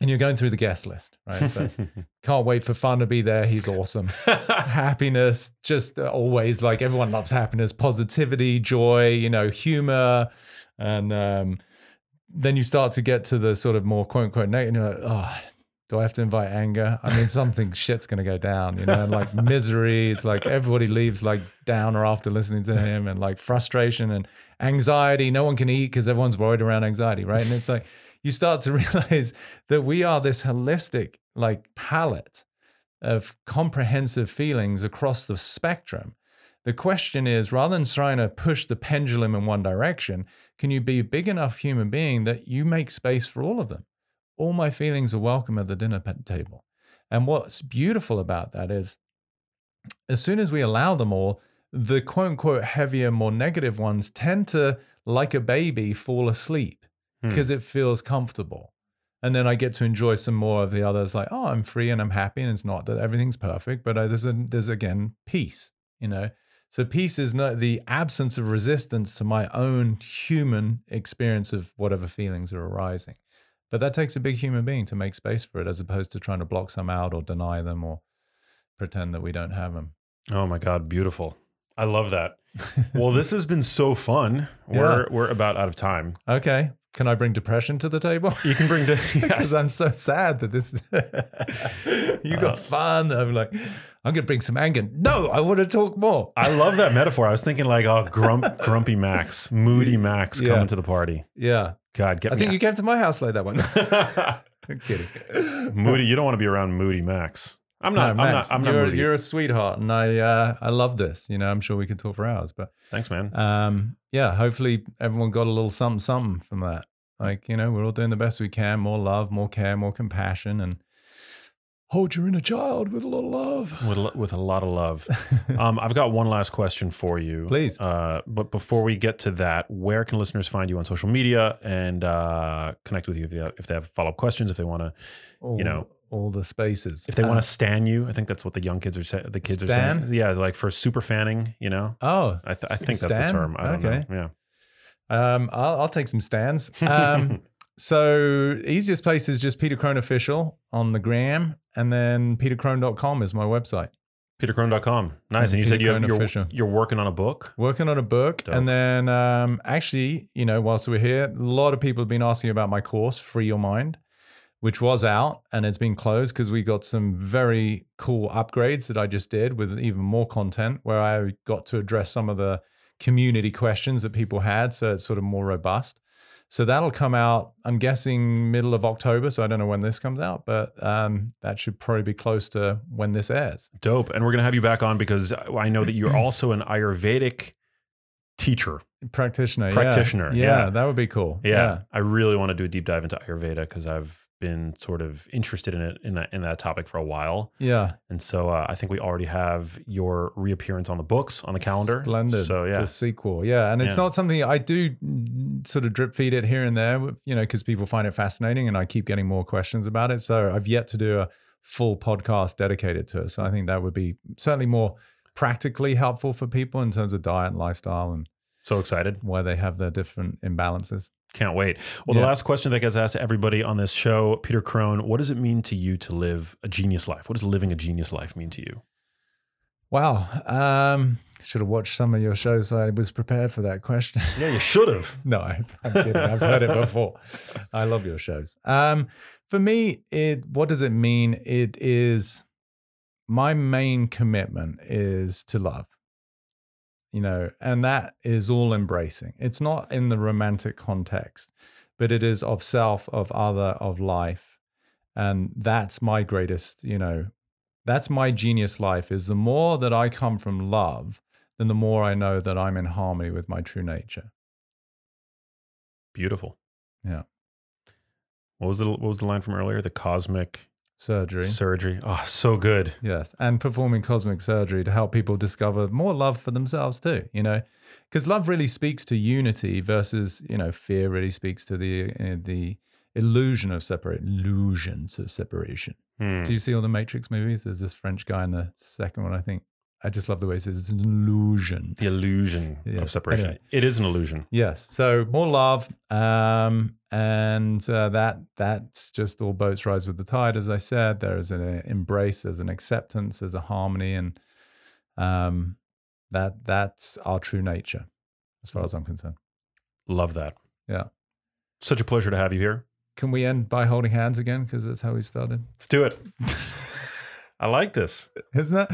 [0.00, 1.50] and you're going through the guest list, right?
[1.50, 1.68] So
[2.22, 3.46] can't wait for fun to be there.
[3.46, 4.08] He's awesome.
[4.26, 10.28] happiness, just always like everyone loves happiness, positivity, joy, you know, humor,
[10.78, 11.58] and um,
[12.28, 14.68] then you start to get to the sort of more quote unquote negative.
[14.68, 15.40] And you're like, oh,
[15.88, 17.00] do I have to invite anger?
[17.02, 20.10] I mean, something shit's gonna go down, you know, and like misery.
[20.10, 24.28] It's like everybody leaves like downer after listening to him, and like frustration and
[24.60, 25.30] anxiety.
[25.30, 27.44] No one can eat because everyone's worried around anxiety, right?
[27.44, 27.86] And it's like
[28.22, 29.32] you start to realize
[29.68, 32.44] that we are this holistic like palette
[33.00, 36.14] of comprehensive feelings across the spectrum.
[36.64, 40.26] The question is rather than trying to push the pendulum in one direction,
[40.58, 43.68] can you be a big enough human being that you make space for all of
[43.68, 43.84] them?
[44.38, 46.64] All my feelings are welcome at the dinner table.
[47.10, 48.96] And what's beautiful about that is
[50.08, 51.40] as soon as we allow them all,
[51.72, 56.84] the quote unquote heavier, more negative ones tend to, like a baby, fall asleep
[57.22, 57.30] Hmm.
[57.30, 58.72] because it feels comfortable.
[59.22, 61.90] And then I get to enjoy some more of the others, like, oh, I'm free
[61.90, 62.42] and I'm happy.
[62.42, 66.30] And it's not that everything's perfect, but uh, there's, a, there's again peace, you know?
[66.70, 72.06] So peace is not the absence of resistance to my own human experience of whatever
[72.06, 73.16] feelings are arising.
[73.70, 76.20] But that takes a big human being to make space for it, as opposed to
[76.20, 78.00] trying to block some out or deny them or
[78.78, 79.92] pretend that we don't have them.
[80.32, 81.36] oh my God, beautiful.
[81.76, 82.36] I love that.
[82.94, 84.48] Well, this has been so fun.
[84.66, 86.14] We're we're about out of time.
[86.28, 86.70] Okay.
[86.94, 88.32] Can I bring depression to the table?
[88.42, 90.72] You can bring the Because I'm so sad that this.
[92.24, 93.12] you got Uh, fun.
[93.12, 93.52] I'm like,
[94.04, 94.88] I'm gonna bring some anger.
[94.90, 96.32] No, I want to talk more.
[96.36, 97.26] I love that metaphor.
[97.26, 100.48] I was thinking like, oh, grump, grumpy Max, moody Max Yeah.
[100.50, 101.24] coming to the party.
[101.36, 102.38] Yeah, God, get I me.
[102.38, 103.56] think you came to my house like that one.
[104.70, 105.08] I'm kidding.
[105.74, 106.04] moody.
[106.06, 107.58] You don't want to be around moody Max.
[107.80, 108.16] I'm not.
[108.16, 108.54] No, I'm Max, not.
[108.54, 108.98] I'm not you're, moody.
[108.98, 111.28] you're a sweetheart, and I uh, I love this.
[111.28, 113.34] You know, I'm sure we could talk for hours, but Thanks, man.
[113.36, 116.84] um, yeah, hopefully everyone got a little something something from that.
[117.18, 118.78] Like you know, we're all doing the best we can.
[118.78, 120.76] More love, more care, more compassion, and
[121.90, 123.86] hold your inner child with a lot of love.
[123.88, 125.08] with, a- with a lot of love.
[125.58, 127.46] Um, I've got one last question for you.
[127.48, 127.78] Please.
[127.80, 131.58] Uh, but before we get to that, where can listeners find you on social media
[131.62, 134.56] and uh, connect with you if they have, if they have follow up questions, if
[134.58, 134.92] they want to,
[135.56, 137.06] you know, all the spaces.
[137.08, 138.06] if they Uh, want to stan you?
[138.06, 139.26] I think that's what the young kids are saying.
[139.30, 141.54] The kids are saying, yeah, like for super fanning.
[141.60, 143.56] You know, Oh, I, th- I think that's the term.
[143.58, 144.04] I don't Okay.
[144.08, 144.30] know.
[145.10, 145.34] Yeah.
[145.34, 146.70] Um, I'll, I'll take some stands.
[146.82, 147.40] Um,
[147.78, 153.32] so easiest place is just Peter Crone official on the gram, and then petercrone.com is
[153.32, 153.88] my website.
[154.42, 155.12] PeterCrone.com.
[155.30, 155.50] Nice.
[155.52, 156.46] Yeah, And you said Peter you have, you're, official.
[156.50, 157.54] you're working on a book.
[157.56, 158.54] Working on a book, Dope.
[158.54, 162.22] and then um, actually, you know, whilst we're here, a lot of people have been
[162.22, 163.98] asking about my course, Free Your Mind,
[164.60, 168.96] which was out and it's been closed because we got some very cool upgrades that
[168.96, 172.60] I just did with even more content, where I got to address some of the
[173.00, 175.98] community questions that people had, so it's sort of more robust.
[176.50, 179.30] So that'll come out, I'm guessing middle of October.
[179.30, 182.48] So I don't know when this comes out, but um, that should probably be close
[182.50, 183.70] to when this airs.
[183.80, 184.10] Dope.
[184.10, 186.60] And we're going to have you back on because I know that you're also an
[186.62, 187.52] Ayurvedic
[188.38, 188.80] teacher.
[189.12, 189.70] Practitioner.
[189.70, 190.70] Practitioner, Yeah, yeah.
[190.70, 191.40] that would be cool.
[191.44, 195.02] Yeah, I really want to do a deep dive into Ayurveda because I've been sort
[195.02, 197.92] of interested in it in that in that topic for a while, Yeah.
[198.10, 201.60] and so uh, I think we already have your reappearance on the books on the
[201.60, 202.02] calendar.
[202.04, 202.46] Splendid.
[202.46, 203.44] So yeah, The sequel.
[203.44, 203.72] Yeah.
[203.72, 204.04] And it's Yeah.
[204.04, 207.42] not something I do mm, sort of drip feed it here and there, you know,
[207.42, 210.20] because people find it fascinating and I keep getting more questions about it.
[210.22, 211.28] So I've yet to do a
[211.62, 213.30] full podcast dedicated to it.
[213.30, 214.94] So I think that would be certainly more
[215.34, 218.28] practically helpful for people in terms of diet and lifestyle and
[218.68, 219.18] so excited.
[219.22, 221.10] why they have their different imbalances.
[221.32, 221.78] Can't wait.
[222.06, 225.18] Well, the last question that gets asked to everybody on this show, Peter Crone, what
[225.18, 227.28] does it mean to you to live a genius life?
[227.28, 228.82] What does living a genius life mean to you?
[229.90, 230.26] Wow.
[230.46, 232.68] Um, should have watched some of your shows.
[232.68, 234.22] So I was prepared for that question.
[234.38, 235.18] Yeah, you should have.
[235.24, 236.16] no, I'm kidding.
[236.16, 237.18] I've heard it before.
[237.72, 238.56] I love your shows.
[238.64, 239.08] Um,
[239.48, 241.40] for me, it what does it mean?
[241.44, 242.44] It is
[243.28, 245.86] my main commitment is to love.
[247.12, 249.32] You know, and that is all embracing.
[249.38, 251.54] It's not in the romantic context,
[251.98, 254.58] but it is of self, of other, of life.
[255.16, 257.26] And that's my greatest, you know,
[257.84, 261.22] that's my genius life is the more that I come from love,
[261.56, 264.30] then the more I know that I'm in harmony with my true nature.
[266.12, 266.58] Beautiful.
[267.02, 267.22] Yeah.
[268.58, 269.80] What was the what was the line from earlier?
[269.80, 270.68] The cosmic
[270.98, 271.44] surgery.
[271.44, 271.98] Surgery.
[272.02, 272.92] Oh, so good.
[273.00, 277.28] Yes, and performing cosmic surgery to help people discover more love for themselves too.
[277.32, 277.62] You know,
[278.10, 282.36] because love really speaks to unity versus you know fear really speaks to the uh,
[282.42, 282.76] the
[283.14, 285.94] illusion of separate illusions of separation.
[286.18, 286.44] Hmm.
[286.44, 287.64] Do you see all the Matrix movies?
[287.64, 289.62] There's this French guy in the second one, I think.
[290.04, 291.94] I just love the way it says it's an illusion.
[291.98, 293.00] The illusion Yeah.
[293.00, 293.46] of separation.
[293.46, 293.60] Anyway.
[293.72, 294.46] It is an illusion.
[294.50, 294.88] Yes.
[294.88, 300.56] So more love, um, and uh, that that's just all boats rise with the tide.
[300.56, 304.38] As I said, there is an embrace, there's an acceptance, there's a harmony, and
[305.16, 305.76] um,
[306.30, 308.06] that that's our true nature,
[308.62, 309.36] as far as I'm concerned.
[310.06, 310.54] Love that.
[310.88, 311.04] Yeah.
[311.80, 312.84] Such a pleasure to have you here.
[313.16, 314.64] Can we end by holding hands again?
[314.64, 316.16] Because that's how we started, Let's do it.
[317.60, 318.28] I like this.
[318.54, 318.88] isn't it?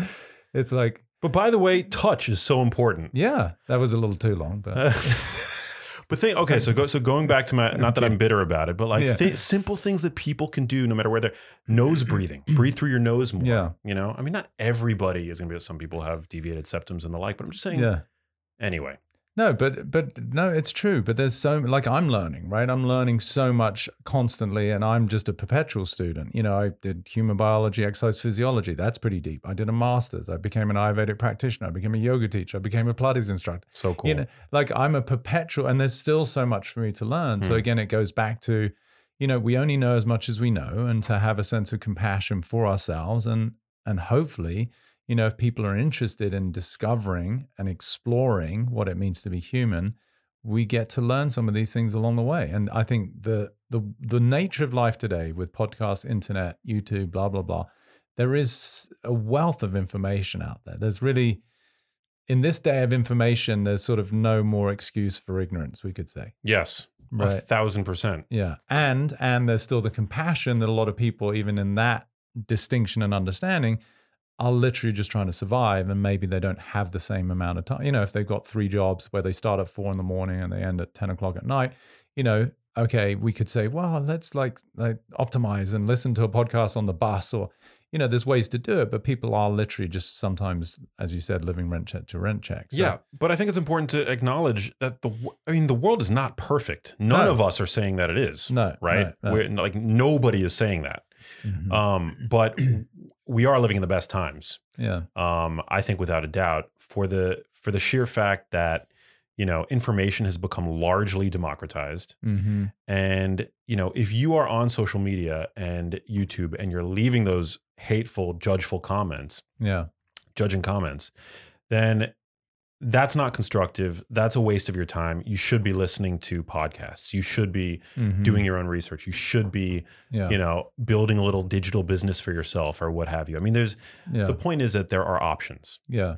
[0.54, 3.10] It's like, But by the way, touch is so important.
[3.12, 4.92] yeah, that was a little too long, but Uh,
[6.08, 8.68] but think okay, so go so going back to my not that I'm bitter about
[8.68, 9.14] it, but like Yeah.
[9.14, 11.34] thi- simple things that people can do no matter where they're
[11.66, 13.44] nose breathing, breathe through your nose more.
[13.44, 13.70] Yeah.
[13.84, 15.58] you know, I mean, not everybody is gonna be.
[15.60, 17.80] Some people have deviated septums and the like, but I'm just saying.
[17.80, 18.00] yeah.
[18.60, 18.98] Anyway,
[19.36, 21.02] No, but but no, it's true.
[21.02, 22.70] But there's so like I'm learning, right?
[22.70, 26.32] I'm learning so much constantly, and I'm just a perpetual student.
[26.34, 28.74] You know, I did human biology, exercise physiology.
[28.74, 29.40] That's pretty deep.
[29.44, 30.28] I did a master's.
[30.30, 31.66] I became an Ayurvedic practitioner.
[31.66, 32.58] I became a yoga teacher.
[32.58, 33.66] I became a Pilates instructor.
[33.72, 34.08] so cool.
[34.08, 37.42] You know, like I'm a perpetual, and there's still so much for me to learn.
[37.42, 37.54] So Hmm.
[37.54, 38.70] again, it goes back to,
[39.18, 41.72] you know, we only know as much as we know, and to have a sense
[41.72, 43.52] of compassion for ourselves, and
[43.84, 44.70] and hopefully,
[45.06, 49.38] you know, if people are interested in discovering and exploring what it means to be
[49.40, 49.94] human,
[50.42, 52.50] we get to learn some of these things along the way.
[52.50, 57.28] And I think the the the nature of life today with podcasts, internet, YouTube, blah
[57.28, 57.64] blah blah,
[58.16, 60.76] there is a wealth of information out there.
[60.78, 61.42] There's really
[62.28, 66.08] in this day of information, there's sort of no more excuse for ignorance, we could
[66.08, 66.32] say.
[66.42, 67.42] yes, a Right.
[67.44, 68.24] thousand percent.
[68.30, 68.56] Yeah.
[68.70, 72.08] And and there's still the compassion that a lot of people, even in that
[72.46, 73.78] distinction and understanding,
[74.38, 77.64] are literally just trying to survive and maybe they don't have the same amount of
[77.64, 77.82] time.
[77.82, 80.40] You know, if they've got three jobs where they start at four in the morning
[80.40, 81.72] and they end at 10 o'clock at night,
[82.16, 86.28] you know, okay, we could say, well, let's like like optimize and listen to a
[86.28, 87.50] podcast on the bus or
[87.92, 91.20] you know, there's ways to do it, but people are literally just sometimes, as you
[91.20, 92.66] said, living rent check to rent check.
[92.72, 95.12] So- Yeah, but I think it's important to acknowledge that the.
[95.46, 96.96] I mean, the world is not perfect.
[96.98, 97.30] None No.
[97.30, 98.50] of us are saying that it is.
[98.50, 99.14] No, right?
[99.22, 99.32] no, no.
[99.32, 101.04] We're, like nobody is saying that.
[101.44, 101.72] Mhm.
[101.72, 102.58] Um, but
[103.26, 104.58] we are living in the best times.
[104.78, 105.02] yeah.
[105.16, 108.88] um, I think without a doubt, for the for the sheer fact that
[109.36, 114.68] you know information has become largely democratized, hmm and you know if you are on
[114.68, 119.86] social media and YouTube and you're leaving those hateful, judgeful comments, Yeah.
[120.36, 121.10] judging comments,
[121.70, 122.12] then
[122.86, 124.04] that's not constructive.
[124.10, 125.22] That's a waste of your time.
[125.24, 127.12] You should be listening to podcasts.
[127.14, 128.22] You should be Mhm.
[128.22, 129.06] doing your own research.
[129.06, 130.28] You should be, yeah.
[130.28, 133.36] you know, building a little digital business for yourself or what have you.
[133.36, 133.76] I mean, there's
[134.12, 134.24] yeah.
[134.26, 135.80] the point is that there are options.
[135.88, 136.16] Yeah.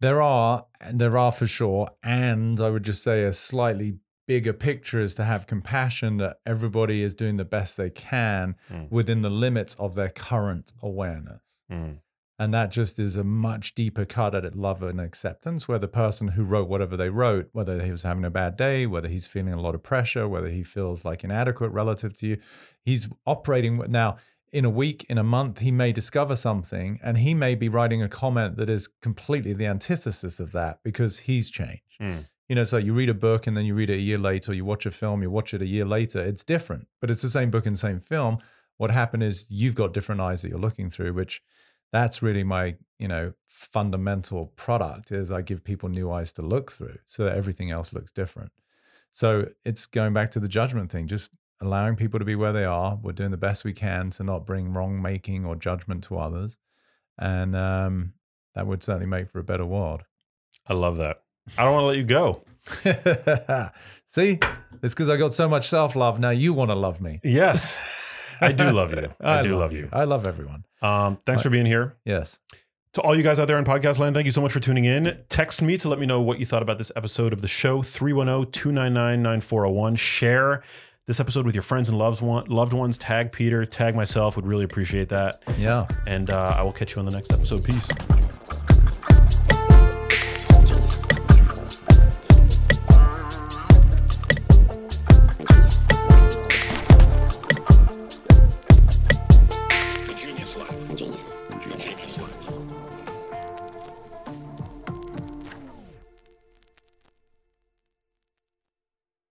[0.00, 1.88] There are, and there are for sure.
[2.02, 7.02] And I would just say a slightly bigger picture is to have compassion that everybody
[7.02, 8.90] is doing the best they can Mm.
[8.90, 11.62] within the limits of their current awareness.
[11.70, 11.98] Mm.
[12.38, 16.28] And that just is a much deeper cut at love and acceptance, where the person
[16.28, 19.52] who wrote whatever they wrote, whether he was having a bad day, whether he's feeling
[19.52, 22.38] a lot of pressure, whether he feels like inadequate relative to you,
[22.84, 24.16] he's operating now
[24.52, 28.02] in a week, in a month, he may discover something and he may be writing
[28.02, 31.82] a comment that is completely the antithesis of that because he's changed.
[32.00, 32.26] Mm.
[32.48, 34.52] You know, so you read a book and then you read it a year later,
[34.52, 36.22] you watch a film, you watch it a year later.
[36.22, 38.38] It's different, but it's the same book and same film.
[38.76, 41.40] What happened is you've got different eyes that you're looking through, which
[41.92, 46.72] that's really my, you know, fundamental product is I give people new eyes to look
[46.72, 48.50] through so that everything else looks different.
[49.12, 52.64] So it's going back to the judgment thing, just allowing people to be where they
[52.64, 52.98] are.
[53.00, 56.58] We're doing the best we can to not bring wrong making or judgment to others.
[57.18, 58.14] And um,
[58.54, 60.02] that would certainly make for a better world.
[60.66, 61.22] I love that.
[61.58, 62.42] I don't want to let you go.
[64.06, 64.38] See,
[64.82, 66.20] it's because I got so much self love.
[66.20, 67.20] Now you want to love me.
[67.24, 67.76] Yes,
[68.40, 69.12] I do love you.
[69.20, 69.88] I, do love you.
[69.92, 70.64] I love everyone.
[70.80, 71.96] Um, thanks for being here.
[72.04, 72.38] Yes.
[72.94, 74.84] To all you guys out there in podcast land, thank you so much for tuning
[74.84, 75.18] in.
[75.30, 77.82] Text me to let me know what you thought about this episode of the show
[77.82, 79.96] 310 299 9401.
[79.96, 80.62] Share
[81.06, 82.98] this episode with your friends and loved, one, loved ones.
[82.98, 84.36] Tag Peter, tag myself.
[84.36, 85.42] Would really appreciate that.
[85.58, 85.86] Yeah.
[86.06, 87.64] And uh, I will catch you on the next episode.
[87.64, 87.88] Peace.